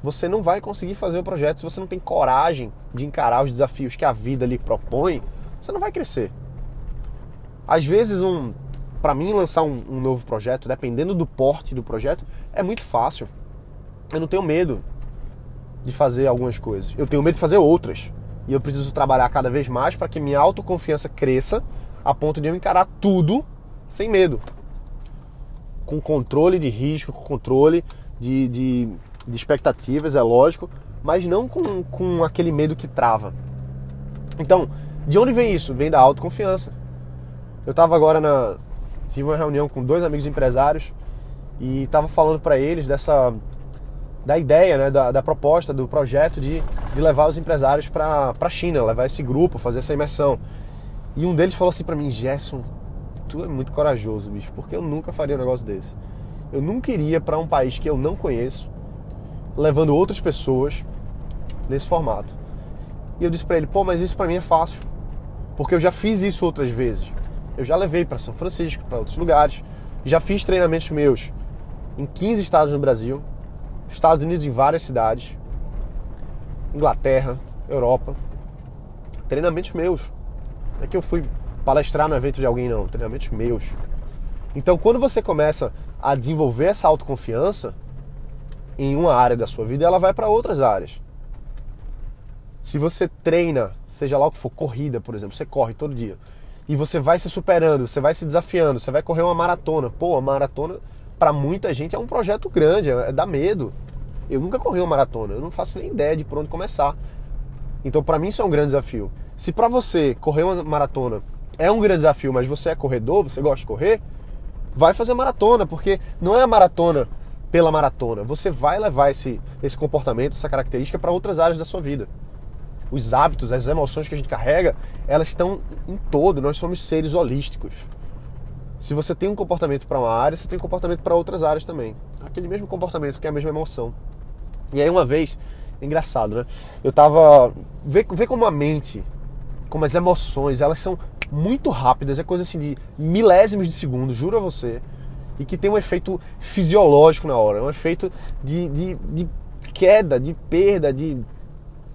você 0.00 0.28
não 0.28 0.40
vai 0.40 0.60
conseguir 0.60 0.94
fazer 0.94 1.18
o 1.18 1.24
projeto 1.24 1.56
se 1.56 1.64
você 1.64 1.80
não 1.80 1.86
tem 1.88 1.98
coragem 1.98 2.72
de 2.94 3.04
encarar 3.04 3.42
os 3.42 3.50
desafios 3.50 3.96
que 3.96 4.04
a 4.04 4.12
vida 4.12 4.46
lhe 4.46 4.56
propõe. 4.56 5.20
Você 5.60 5.72
não 5.72 5.80
vai 5.80 5.90
crescer. 5.90 6.30
Às 7.66 7.84
vezes, 7.84 8.22
um, 8.22 8.52
para 9.02 9.16
mim 9.16 9.32
lançar 9.32 9.64
um, 9.64 9.82
um 9.90 10.00
novo 10.00 10.24
projeto, 10.24 10.68
dependendo 10.68 11.12
do 11.12 11.26
porte 11.26 11.74
do 11.74 11.82
projeto, 11.82 12.24
é 12.52 12.62
muito 12.62 12.82
fácil. 12.82 13.28
Eu 14.12 14.20
não 14.20 14.28
tenho 14.28 14.44
medo 14.44 14.80
de 15.84 15.92
fazer 15.92 16.28
algumas 16.28 16.56
coisas. 16.56 16.94
Eu 16.96 17.08
tenho 17.08 17.20
medo 17.20 17.34
de 17.34 17.40
fazer 17.40 17.56
outras. 17.56 18.12
E 18.46 18.52
eu 18.52 18.60
preciso 18.60 18.94
trabalhar 18.94 19.28
cada 19.28 19.50
vez 19.50 19.66
mais 19.66 19.96
para 19.96 20.06
que 20.06 20.20
minha 20.20 20.38
autoconfiança 20.38 21.08
cresça 21.08 21.64
a 22.04 22.14
ponto 22.14 22.40
de 22.40 22.46
eu 22.46 22.54
encarar 22.54 22.86
tudo 23.00 23.44
sem 23.88 24.08
medo. 24.08 24.38
Com 25.84 26.00
controle 26.00 26.58
de 26.58 26.68
risco, 26.68 27.12
com 27.12 27.22
controle 27.22 27.84
de, 28.20 28.48
de 28.48 28.88
de 29.26 29.36
expectativas, 29.36 30.16
é 30.16 30.22
lógico, 30.22 30.68
mas 31.02 31.26
não 31.26 31.48
com, 31.48 31.82
com 31.84 32.24
aquele 32.24 32.52
medo 32.52 32.76
que 32.76 32.88
trava. 32.88 33.32
Então, 34.38 34.68
de 35.06 35.18
onde 35.18 35.32
vem 35.32 35.54
isso? 35.54 35.74
Vem 35.74 35.90
da 35.90 36.00
autoconfiança. 36.00 36.72
Eu 37.66 37.70
estava 37.70 37.94
agora 37.94 38.20
na. 38.20 38.56
Tive 39.08 39.24
uma 39.24 39.36
reunião 39.36 39.68
com 39.68 39.84
dois 39.84 40.02
amigos 40.02 40.26
empresários 40.26 40.92
e 41.60 41.82
estava 41.82 42.08
falando 42.08 42.40
para 42.40 42.58
eles 42.58 42.88
dessa. 42.88 43.32
da 44.24 44.38
ideia, 44.38 44.78
né, 44.78 44.90
da, 44.90 45.12
da 45.12 45.22
proposta, 45.22 45.72
do 45.72 45.86
projeto 45.86 46.40
de, 46.40 46.62
de 46.94 47.00
levar 47.00 47.28
os 47.28 47.36
empresários 47.36 47.88
para 47.88 48.32
a 48.40 48.50
China, 48.50 48.84
levar 48.84 49.06
esse 49.06 49.22
grupo, 49.22 49.58
fazer 49.58 49.80
essa 49.80 49.92
imersão. 49.92 50.38
E 51.14 51.26
um 51.26 51.34
deles 51.34 51.54
falou 51.54 51.68
assim 51.68 51.84
para 51.84 51.94
mim: 51.94 52.10
Gerson, 52.10 52.62
tu 53.32 53.42
é 53.42 53.48
muito 53.48 53.72
corajoso, 53.72 54.30
bicho, 54.30 54.52
porque 54.54 54.76
eu 54.76 54.82
nunca 54.82 55.10
faria 55.10 55.34
um 55.36 55.38
negócio 55.38 55.64
desse. 55.64 55.94
Eu 56.52 56.60
nunca 56.60 56.92
iria 56.92 57.18
para 57.18 57.38
um 57.38 57.46
país 57.46 57.78
que 57.78 57.88
eu 57.88 57.96
não 57.96 58.14
conheço 58.14 58.70
levando 59.56 59.94
outras 59.94 60.20
pessoas 60.20 60.84
nesse 61.66 61.88
formato. 61.88 62.34
E 63.18 63.24
eu 63.24 63.30
disse 63.30 63.46
para 63.46 63.56
ele: 63.56 63.66
pô, 63.66 63.84
mas 63.84 64.02
isso 64.02 64.14
para 64.14 64.26
mim 64.26 64.36
é 64.36 64.40
fácil, 64.42 64.82
porque 65.56 65.74
eu 65.74 65.80
já 65.80 65.90
fiz 65.90 66.20
isso 66.20 66.44
outras 66.44 66.68
vezes. 66.68 67.10
Eu 67.56 67.64
já 67.64 67.74
levei 67.74 68.04
para 68.04 68.18
São 68.18 68.34
Francisco, 68.34 68.84
para 68.84 68.98
outros 68.98 69.16
lugares, 69.16 69.64
já 70.04 70.20
fiz 70.20 70.44
treinamentos 70.44 70.90
meus 70.90 71.32
em 71.96 72.04
15 72.04 72.42
estados 72.42 72.72
no 72.72 72.78
Brasil, 72.78 73.22
Estados 73.88 74.24
Unidos 74.24 74.44
em 74.44 74.50
várias 74.50 74.82
cidades, 74.82 75.36
Inglaterra, 76.74 77.38
Europa. 77.66 78.14
Treinamentos 79.26 79.72
meus. 79.72 80.12
É 80.82 80.86
que 80.86 80.96
eu 80.96 81.02
fui 81.02 81.24
palestrar 81.64 82.08
no 82.08 82.14
evento 82.14 82.40
de 82.40 82.46
alguém, 82.46 82.68
não. 82.68 82.86
Treinamentos 82.86 83.28
meus. 83.30 83.64
Então, 84.54 84.76
quando 84.76 84.98
você 84.98 85.22
começa 85.22 85.72
a 86.00 86.14
desenvolver 86.14 86.66
essa 86.66 86.88
autoconfiança, 86.88 87.74
em 88.78 88.96
uma 88.96 89.14
área 89.14 89.36
da 89.36 89.46
sua 89.46 89.64
vida, 89.64 89.84
ela 89.84 89.98
vai 89.98 90.12
para 90.12 90.28
outras 90.28 90.60
áreas. 90.60 91.00
Se 92.64 92.78
você 92.78 93.08
treina, 93.08 93.72
seja 93.88 94.16
lá 94.16 94.26
o 94.26 94.30
que 94.30 94.38
for, 94.38 94.50
corrida, 94.50 95.00
por 95.00 95.14
exemplo, 95.14 95.36
você 95.36 95.44
corre 95.44 95.74
todo 95.74 95.94
dia, 95.94 96.16
e 96.68 96.76
você 96.76 96.98
vai 96.98 97.18
se 97.18 97.28
superando, 97.28 97.86
você 97.86 98.00
vai 98.00 98.14
se 98.14 98.24
desafiando, 98.24 98.80
você 98.80 98.90
vai 98.90 99.02
correr 99.02 99.22
uma 99.22 99.34
maratona. 99.34 99.90
Pô, 99.90 100.16
a 100.16 100.20
maratona, 100.20 100.78
para 101.18 101.32
muita 101.32 101.74
gente, 101.74 101.94
é 101.94 101.98
um 101.98 102.06
projeto 102.06 102.48
grande, 102.48 102.90
é, 102.90 103.08
é 103.08 103.12
dá 103.12 103.26
medo. 103.26 103.72
Eu 104.30 104.40
nunca 104.40 104.58
corri 104.58 104.80
uma 104.80 104.86
maratona, 104.86 105.34
eu 105.34 105.40
não 105.40 105.50
faço 105.50 105.78
nem 105.78 105.88
ideia 105.88 106.16
de 106.16 106.24
por 106.24 106.38
onde 106.38 106.48
começar. 106.48 106.96
Então, 107.84 108.02
para 108.02 108.18
mim, 108.18 108.28
isso 108.28 108.40
é 108.40 108.44
um 108.44 108.50
grande 108.50 108.68
desafio. 108.68 109.10
Se 109.36 109.52
para 109.52 109.68
você 109.68 110.14
correr 110.14 110.44
uma 110.44 110.62
maratona 110.62 111.20
é 111.58 111.70
um 111.70 111.80
grande 111.80 111.98
desafio, 111.98 112.32
mas 112.32 112.46
você 112.46 112.70
é 112.70 112.74
corredor, 112.74 113.22
você 113.22 113.40
gosta 113.40 113.58
de 113.58 113.66
correr, 113.66 114.00
vai 114.74 114.94
fazer 114.94 115.14
maratona, 115.14 115.66
porque 115.66 116.00
não 116.20 116.34
é 116.34 116.42
a 116.42 116.46
maratona 116.46 117.08
pela 117.50 117.70
maratona. 117.70 118.22
Você 118.24 118.50
vai 118.50 118.78
levar 118.78 119.10
esse, 119.10 119.40
esse 119.62 119.76
comportamento, 119.76 120.32
essa 120.32 120.48
característica 120.48 120.98
para 120.98 121.10
outras 121.10 121.38
áreas 121.38 121.58
da 121.58 121.64
sua 121.64 121.80
vida. 121.80 122.08
Os 122.90 123.14
hábitos, 123.14 123.52
as 123.52 123.68
emoções 123.68 124.08
que 124.08 124.14
a 124.14 124.16
gente 124.16 124.28
carrega, 124.28 124.74
elas 125.06 125.28
estão 125.28 125.60
em 125.88 125.96
todo. 126.10 126.42
Nós 126.42 126.56
somos 126.56 126.84
seres 126.84 127.14
holísticos. 127.14 127.72
Se 128.78 128.94
você 128.94 129.14
tem 129.14 129.28
um 129.28 129.34
comportamento 129.34 129.86
para 129.86 129.98
uma 129.98 130.10
área, 130.10 130.36
você 130.36 130.48
tem 130.48 130.58
um 130.58 130.60
comportamento 130.60 131.00
para 131.00 131.14
outras 131.14 131.42
áreas 131.42 131.64
também. 131.64 131.94
Aquele 132.24 132.48
mesmo 132.48 132.66
comportamento, 132.66 133.20
que 133.20 133.26
é 133.26 133.30
a 133.30 133.32
mesma 133.32 133.50
emoção. 133.50 133.94
E 134.72 134.82
aí 134.82 134.90
uma 134.90 135.04
vez, 135.04 135.38
engraçado, 135.80 136.36
né? 136.36 136.46
Eu 136.82 136.92
tava. 136.92 137.52
Vê, 137.84 138.04
vê 138.10 138.26
como 138.26 138.44
a 138.44 138.50
mente 138.50 139.04
como 139.72 139.86
as 139.86 139.94
emoções, 139.94 140.60
elas 140.60 140.78
são 140.78 140.98
muito 141.32 141.70
rápidas, 141.70 142.18
é 142.18 142.22
coisa 142.22 142.42
assim 142.42 142.58
de 142.58 142.76
milésimos 142.98 143.66
de 143.66 143.72
segundo, 143.72 144.12
juro 144.12 144.36
a 144.36 144.40
você, 144.40 144.82
e 145.38 145.46
que 145.46 145.56
tem 145.56 145.70
um 145.70 145.78
efeito 145.78 146.20
fisiológico 146.38 147.26
na 147.26 147.36
hora, 147.36 147.64
um 147.64 147.70
efeito 147.70 148.12
de, 148.44 148.68
de, 148.68 148.94
de 148.94 149.28
queda, 149.72 150.20
de 150.20 150.34
perda, 150.50 150.92
de, 150.92 151.16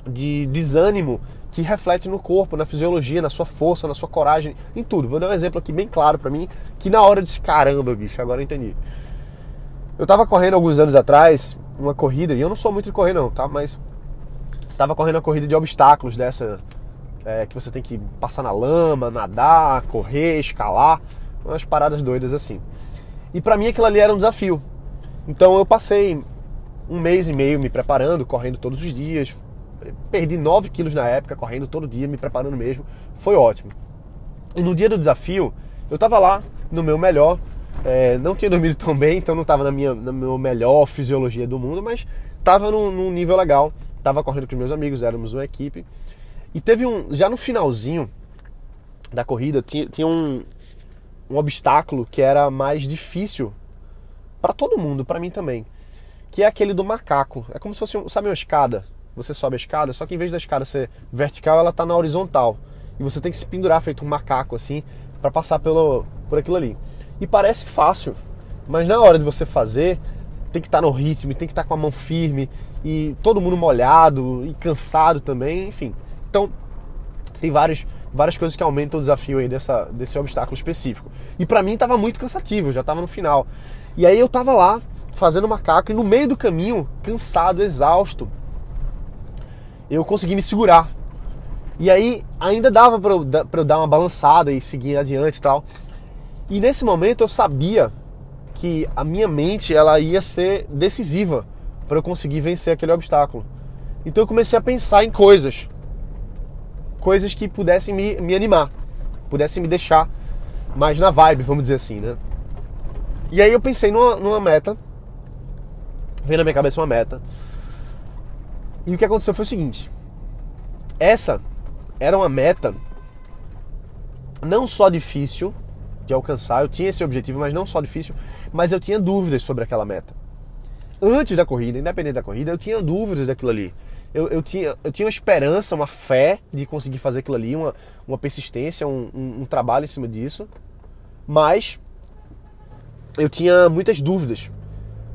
de 0.10 0.48
desânimo 0.48 1.22
que 1.52 1.62
reflete 1.62 2.10
no 2.10 2.18
corpo, 2.18 2.58
na 2.58 2.66
fisiologia, 2.66 3.22
na 3.22 3.30
sua 3.30 3.46
força, 3.46 3.88
na 3.88 3.94
sua 3.94 4.10
coragem, 4.10 4.56
em 4.76 4.84
tudo. 4.84 5.08
Vou 5.08 5.20
dar 5.20 5.30
um 5.30 5.34
exemplo 5.34 5.60
aqui 5.60 5.72
bem 5.72 5.88
claro 5.88 6.18
para 6.18 6.32
mim, 6.32 6.48
que 6.80 6.90
na 6.90 7.02
hora 7.02 7.22
de 7.22 7.40
caramba, 7.40 7.96
bicho, 7.96 8.20
agora 8.22 8.42
eu 8.42 8.44
entendi. 8.44 8.76
Eu 10.00 10.06
tava 10.06 10.26
correndo 10.26 10.56
alguns 10.56 10.80
anos 10.80 10.96
atrás, 10.96 11.58
uma 11.80 11.94
corrida, 11.94 12.34
e 12.34 12.42
eu 12.42 12.50
não 12.50 12.56
sou 12.56 12.72
muito 12.72 12.86
de 12.86 12.92
correr 12.92 13.14
não, 13.14 13.30
tá? 13.30 13.48
Mas 13.48 13.80
tava 14.78 14.96
correndo 14.96 15.16
uma 15.16 15.22
corrida 15.22 15.48
de 15.48 15.56
obstáculos 15.56 16.16
dessa 16.16 16.60
é, 17.26 17.46
que 17.46 17.56
você 17.56 17.72
tem 17.72 17.82
que 17.82 18.00
passar 18.20 18.44
na 18.44 18.52
lama, 18.52 19.12
nadar, 19.12 19.82
correr, 19.84 20.40
escalar, 20.40 21.02
umas 21.46 21.64
paradas 21.64 22.02
doidas 22.02 22.34
assim. 22.34 22.60
E 23.34 23.42
para 23.42 23.58
mim 23.58 23.68
aquilo 23.68 23.86
ali 23.86 24.00
era 24.00 24.14
um 24.14 24.18
desafio. 24.18 24.62
Então 25.28 25.58
eu 25.58 25.66
passei 25.66 26.22
um 26.90 27.00
mês 27.00 27.28
e 27.28 27.34
meio 27.34 27.60
me 27.60 27.70
preparando, 27.70 28.26
correndo 28.26 28.58
todos 28.58 28.82
os 28.82 28.94
dias. 28.94 29.36
Perdi 30.10 30.38
9 30.38 30.70
quilos 30.70 30.94
na 30.94 31.08
época, 31.08 31.36
correndo 31.36 31.68
todo 31.68 31.88
dia, 31.88 32.08
me 32.08 32.18
preparando 32.18 32.56
mesmo. 32.56 32.86
Foi 33.16 33.36
ótimo. 33.36 33.72
E 34.56 34.62
no 34.62 34.74
dia 34.74 34.90
do 34.90 34.98
desafio, 34.98 35.54
eu 35.90 35.98
tava 35.98 36.18
lá 36.18 36.42
no 36.72 36.84
meu 36.84 36.98
melhor. 36.98 37.38
É, 37.86 38.18
não 38.18 38.36
tinha 38.36 38.50
dormido 38.52 38.76
tão 38.76 38.96
bem, 38.96 39.18
então 39.18 39.36
não 39.36 39.44
tava 39.44 39.64
na 39.64 39.72
minha, 39.72 39.94
na 39.94 40.12
minha 40.12 40.38
melhor 40.38 40.86
fisiologia 40.86 41.48
do 41.48 41.60
mundo, 41.60 41.84
mas 41.84 42.08
tava 42.44 42.72
num, 42.72 42.90
num 42.90 43.12
nível 43.12 43.36
legal. 43.36 43.72
Tava 44.02 44.24
correndo 44.24 44.48
com 44.48 44.56
os 44.56 44.60
meus 44.60 44.72
amigos, 44.72 45.04
éramos 45.04 45.34
uma 45.34 45.44
equipe. 45.44 45.86
E 46.58 46.60
teve 46.60 46.88
um. 46.88 47.14
Já 47.14 47.30
no 47.30 47.38
finalzinho 47.38 48.10
da 49.14 49.24
corrida, 49.24 49.62
tinha, 49.62 49.86
tinha 49.86 50.08
um, 50.08 50.44
um 51.30 51.38
obstáculo 51.38 52.04
que 52.10 52.20
era 52.20 52.50
mais 52.50 52.88
difícil 52.88 53.54
para 54.42 54.54
todo 54.54 54.76
mundo, 54.76 55.06
para 55.06 55.20
mim 55.20 55.30
também. 55.30 55.68
Que 56.32 56.42
é 56.42 56.48
aquele 56.48 56.74
do 56.74 56.84
macaco. 56.84 57.46
É 57.54 57.60
como 57.60 57.76
se 57.76 57.80
fosse, 57.82 57.96
sabe, 58.10 58.28
uma 58.28 58.34
escada. 58.34 58.86
Você 59.16 59.36
sobe 59.36 59.54
a 59.54 59.58
escada, 59.58 59.94
só 59.94 60.08
que 60.08 60.16
em 60.16 60.18
vez 60.18 60.32
da 60.32 60.38
escada 60.38 60.66
ser 60.66 60.90
vertical, 61.14 61.60
ela 61.60 61.72
tá 61.72 61.86
na 61.86 61.96
horizontal. 61.96 62.58
E 63.00 63.04
você 63.04 63.22
tem 63.22 63.32
que 63.32 63.38
se 63.38 63.46
pendurar 63.46 63.80
feito 63.80 64.04
um 64.04 64.08
macaco 64.08 64.56
assim 64.56 64.82
para 65.22 65.30
passar 65.30 65.60
pelo, 65.60 66.06
por 66.28 66.40
aquilo 66.40 66.56
ali. 66.56 66.76
E 67.22 67.28
parece 67.28 67.66
fácil, 67.66 68.16
mas 68.68 68.88
na 68.88 69.00
hora 69.00 69.20
de 69.20 69.26
você 69.26 69.46
fazer, 69.46 70.00
tem 70.52 70.60
que 70.60 70.68
estar 70.68 70.80
tá 70.80 70.82
no 70.82 70.90
ritmo, 70.90 71.36
tem 71.36 71.48
que 71.48 71.52
estar 71.52 71.62
tá 71.62 71.68
com 71.68 71.76
a 71.76 71.78
mão 71.78 71.92
firme 71.92 72.50
e 72.84 73.16
todo 73.22 73.40
mundo 73.40 73.56
molhado 73.56 74.44
e 74.44 74.56
cansado 74.56 75.20
também, 75.20 75.68
enfim. 75.68 75.94
Então, 76.30 76.50
tem 77.40 77.52
vários, 77.52 77.86
várias 78.14 78.38
coisas 78.38 78.56
que 78.56 78.64
aumentam 78.64 79.00
o 79.00 79.02
desafio 79.02 79.40
aí 79.40 79.48
dessa, 79.48 79.86
desse 79.86 80.18
obstáculo 80.18 80.56
específico. 80.56 81.12
E 81.38 81.46
para 81.46 81.62
mim 81.62 81.74
estava 81.74 81.98
muito 81.98 82.20
cansativo, 82.20 82.72
já 82.72 82.82
estava 82.82 83.02
no 83.02 83.08
final. 83.08 83.46
E 83.96 84.06
aí 84.06 84.20
eu 84.20 84.26
estava 84.26 84.54
lá 84.54 84.82
fazendo 85.12 85.48
macaco 85.48 85.92
e 85.92 85.96
no 85.96 86.04
meio 86.04 86.28
do 86.28 86.38
caminho, 86.38 86.88
cansado, 87.02 87.64
exausto, 87.64 88.30
eu 89.90 90.04
consegui 90.06 90.36
me 90.36 90.42
segurar. 90.42 90.90
E 91.80 91.90
aí 91.90 92.24
ainda 92.40 92.70
dava 92.70 93.00
para 93.00 93.14
eu, 93.14 93.28
eu 93.54 93.64
dar 93.64 93.78
uma 93.78 93.88
balançada 93.88 94.52
e 94.52 94.60
seguir 94.60 94.98
adiante 94.98 95.38
e 95.38 95.42
tal. 95.42 95.64
E 96.50 96.60
nesse 96.60 96.84
momento 96.84 97.24
eu 97.24 97.28
sabia 97.28 97.92
que 98.56 98.88
a 98.96 99.04
minha 99.04 99.28
mente 99.28 99.76
ela 99.76 100.00
ia 100.00 100.22
ser 100.22 100.66
decisiva 100.70 101.46
para 101.88 101.98
eu 101.98 102.04
conseguir 102.04 102.42
vencer 102.42 102.74
aquele 102.74 102.92
obstáculo. 102.92 103.46
Então 104.06 104.24
eu 104.24 104.28
comecei 104.28 104.58
a 104.58 104.62
pensar 104.62 105.04
em 105.04 105.12
coisas 105.12 105.70
coisas 107.00 107.34
que 107.34 107.48
pudessem 107.48 107.94
me, 107.94 108.20
me 108.20 108.36
animar, 108.36 108.72
pudessem 109.30 109.62
me 109.62 109.68
deixar 109.68 110.10
mais 110.76 111.00
na 111.00 111.10
vibe, 111.10 111.44
vamos 111.44 111.64
dizer 111.64 111.76
assim, 111.76 112.00
né? 112.00 112.18
E 113.32 113.42
aí 113.42 113.52
eu 113.52 113.60
pensei 113.60 113.92
numa, 113.92 114.16
numa 114.16 114.40
meta, 114.40 114.78
veio 116.24 116.38
na 116.38 116.44
minha 116.44 116.54
cabeça 116.54 116.80
uma 116.80 116.88
meta. 116.88 117.22
E 118.86 118.94
o 118.94 118.98
que 118.98 119.06
aconteceu 119.06 119.34
foi 119.34 119.44
o 119.44 119.48
seguinte: 119.48 119.92
essa 121.00 121.42
era 122.00 122.18
uma 122.18 122.30
meta 122.30 122.74
não 124.42 124.68
só 124.68 124.90
difícil 124.90 125.54
de 126.06 126.14
alcançar, 126.14 126.62
eu 126.62 126.70
tinha 126.70 126.90
esse 126.90 127.04
objetivo, 127.04 127.40
mas 127.40 127.54
não 127.54 127.66
só 127.66 127.82
difícil, 127.82 128.16
mas 128.54 128.72
eu 128.72 128.80
tinha 128.80 129.00
dúvidas 129.00 129.44
sobre 129.44 129.64
aquela 129.64 129.84
meta. 129.84 130.16
Antes 131.02 131.36
da 131.36 131.46
corrida, 131.46 131.78
independente 131.78 132.14
da 132.14 132.24
corrida, 132.24 132.52
eu 132.52 132.58
tinha 132.58 132.82
dúvidas 132.82 133.28
daquilo 133.28 133.52
ali 133.52 133.74
eu, 134.14 134.28
eu, 134.30 134.42
tinha, 134.42 134.76
eu 134.84 134.92
tinha 134.92 135.06
uma 135.06 135.10
esperança, 135.12 135.76
uma 135.76 135.88
fé 135.88 136.40
de 136.52 136.66
conseguir 136.66 136.98
fazer 136.98 137.20
aquilo 137.20 137.36
ali, 137.36 137.56
uma, 137.56 137.76
uma 138.08 138.18
persistência, 138.18 138.88
um, 138.88 139.10
um, 139.14 139.42
um 139.42 139.46
trabalho 139.46 139.84
em 139.84 139.88
cima 139.88 140.08
disso, 140.08 140.48
mas 141.28 141.80
eu 143.18 143.30
tinha 143.30 143.70
muitas 143.70 144.02
dúvidas 144.02 144.52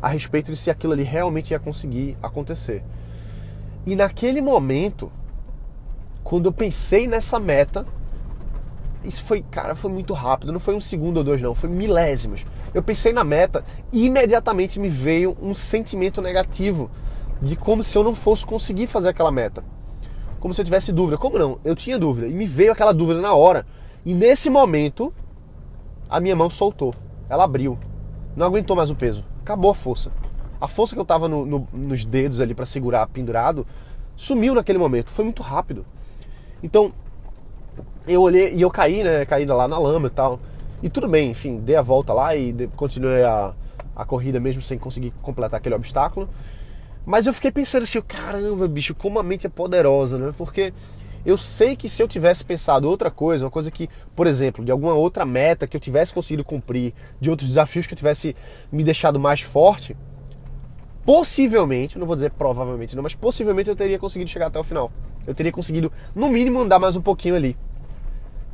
a 0.01 0.09
respeito 0.09 0.51
de 0.51 0.57
se 0.57 0.71
aquilo 0.71 0.93
ali 0.93 1.05
realmente 1.05 1.53
ia 1.53 1.59
conseguir 1.59 2.17
acontecer. 2.23 2.83
E 3.87 3.97
naquele 3.97 4.41
momento, 4.41 5.11
quando 6.23 6.47
eu 6.47 6.53
pensei 6.53 7.07
nessa 7.07 7.39
meta, 7.41 7.87
isso 9.05 9.25
foi, 9.25 9.43
cara, 9.43 9.75
foi 9.75 9.91
muito 9.91 10.13
rápido, 10.13 10.53
não 10.53 10.61
foi 10.61 10.75
um 10.75 10.81
segundo 10.81 11.19
ou 11.19 11.25
dois 11.25 11.41
não, 11.41 11.55
foi 11.55 11.69
milésimos. 11.69 12.45
Eu 12.75 12.83
pensei 12.83 13.13
na 13.13 13.25
meta 13.25 13.65
e 13.93 14.07
imediatamente 14.07 14.79
me 14.79 14.89
veio 14.89 15.37
um 15.41 15.55
sentimento 15.55 16.21
negativo 16.21 16.91
de 17.43 17.57
como 17.57 17.83
se 17.83 17.99
eu 17.99 18.05
não 18.05 18.15
fosse 18.15 18.47
conseguir 18.47 18.87
fazer 18.87 19.09
aquela 19.09 19.33
meta. 19.33 19.65
Como 20.39 20.55
se 20.55 20.61
eu 20.61 20.65
tivesse 20.65 20.93
dúvida. 20.93 21.19
Como 21.19 21.39
não? 21.39 21.59
Eu 21.65 21.75
tinha 21.75 21.99
dúvida. 21.99 22.29
E 22.29 22.33
me 22.33 22.47
veio 22.47 22.73
aquela 22.73 22.93
dúvida 22.93 23.21
na 23.21 23.35
hora. 23.35 23.67
E 24.07 24.15
nesse 24.15 24.49
momento, 24.49 25.13
a 26.09 26.21
minha 26.21 26.37
mão 26.37 26.49
soltou. 26.49 26.95
Ela 27.29 27.45
abriu. 27.45 27.77
Não 28.37 28.47
aguentou 28.47 28.77
mais 28.77 28.91
o 28.91 28.95
peso. 28.95 29.25
Acabou 29.43 29.71
a 29.71 29.75
força. 29.75 30.13
A 30.61 30.69
força 30.69 30.95
que 30.95 31.01
eu 31.01 31.05
tava 31.05 31.29
no, 31.29 31.45
no, 31.45 31.69
nos 31.73 32.05
dedos 32.05 32.41
ali 32.41 32.55
para 32.55 32.65
segurar 32.65 33.07
pendurado 33.09 33.67
sumiu 34.17 34.55
naquele 34.55 34.79
momento. 34.79 35.11
Foi 35.11 35.25
muito 35.25 35.43
rápido. 35.43 35.85
Então, 36.63 36.93
eu 38.07 38.23
olhei 38.23 38.55
e 38.55 38.63
eu 38.63 38.71
caí, 38.71 39.03
né? 39.03 39.25
Caí 39.25 39.45
lá 39.47 39.67
na 39.67 39.79
lama 39.79 40.07
e 40.07 40.11
tal. 40.11 40.39
E 40.83 40.89
tudo 40.89 41.09
bem, 41.09 41.31
enfim, 41.31 41.59
dei 41.59 41.77
a 41.77 41.83
volta 41.83 42.13
lá 42.13 42.35
e 42.35 42.69
continuei 42.77 43.23
a, 43.25 43.53
a 43.95 44.05
corrida 44.05 44.41
mesmo 44.41 44.63
sem 44.63 44.79
conseguir 44.79 45.13
completar 45.23 45.59
aquele 45.59 45.75
obstáculo. 45.75 46.29
Mas 47.05 47.27
eu 47.27 47.35
fiquei 47.35 47.51
pensando 47.51 47.83
assim, 47.83 48.01
caramba, 48.01 48.69
bicho, 48.69 48.95
como 48.95 49.19
a 49.19 49.23
mente 49.23 49.47
é 49.47 49.51
poderosa, 49.51 50.19
né? 50.19 50.33
Porque 50.37 50.73
eu 51.25 51.37
sei 51.37 51.77
que 51.77 51.89
se 51.89 52.03
eu 52.03 52.09
tivesse 52.09 52.45
pensado 52.45 52.89
outra 52.89 53.11
coisa, 53.11 53.45
uma 53.45 53.51
coisa 53.51 53.71
que, 53.71 53.89
por 54.15 54.27
exemplo, 54.27 54.65
de 54.65 54.73
alguma 54.73 54.95
outra 54.95 55.25
meta 55.25 55.67
que 55.67 55.77
eu 55.77 55.81
tivesse 55.81 56.13
conseguido 56.13 56.45
cumprir, 56.45 56.93
de 57.21 57.31
outros 57.31 57.49
desafios 57.49 57.87
que 57.87 57.95
eu 57.95 57.99
tivesse 57.99 58.37
me 58.71 58.83
deixado 58.83 59.21
mais 59.21 59.41
forte, 59.41 59.97
possivelmente, 61.05 61.99
não 61.99 62.07
vou 62.07 62.15
dizer 62.17 62.31
provavelmente 62.33 62.95
não, 62.95 63.03
mas 63.03 63.15
possivelmente 63.15 63.69
eu 63.69 63.77
teria 63.77 63.99
conseguido 63.99 64.31
chegar 64.31 64.47
até 64.47 64.59
o 64.59 64.65
final. 64.65 64.91
Eu 65.27 65.35
teria 65.35 65.53
conseguido, 65.53 65.93
no 66.15 66.29
mínimo, 66.29 66.61
andar 66.61 66.79
mais 66.79 66.97
um 66.97 67.03
pouquinho 67.03 67.37
ali. 67.37 67.57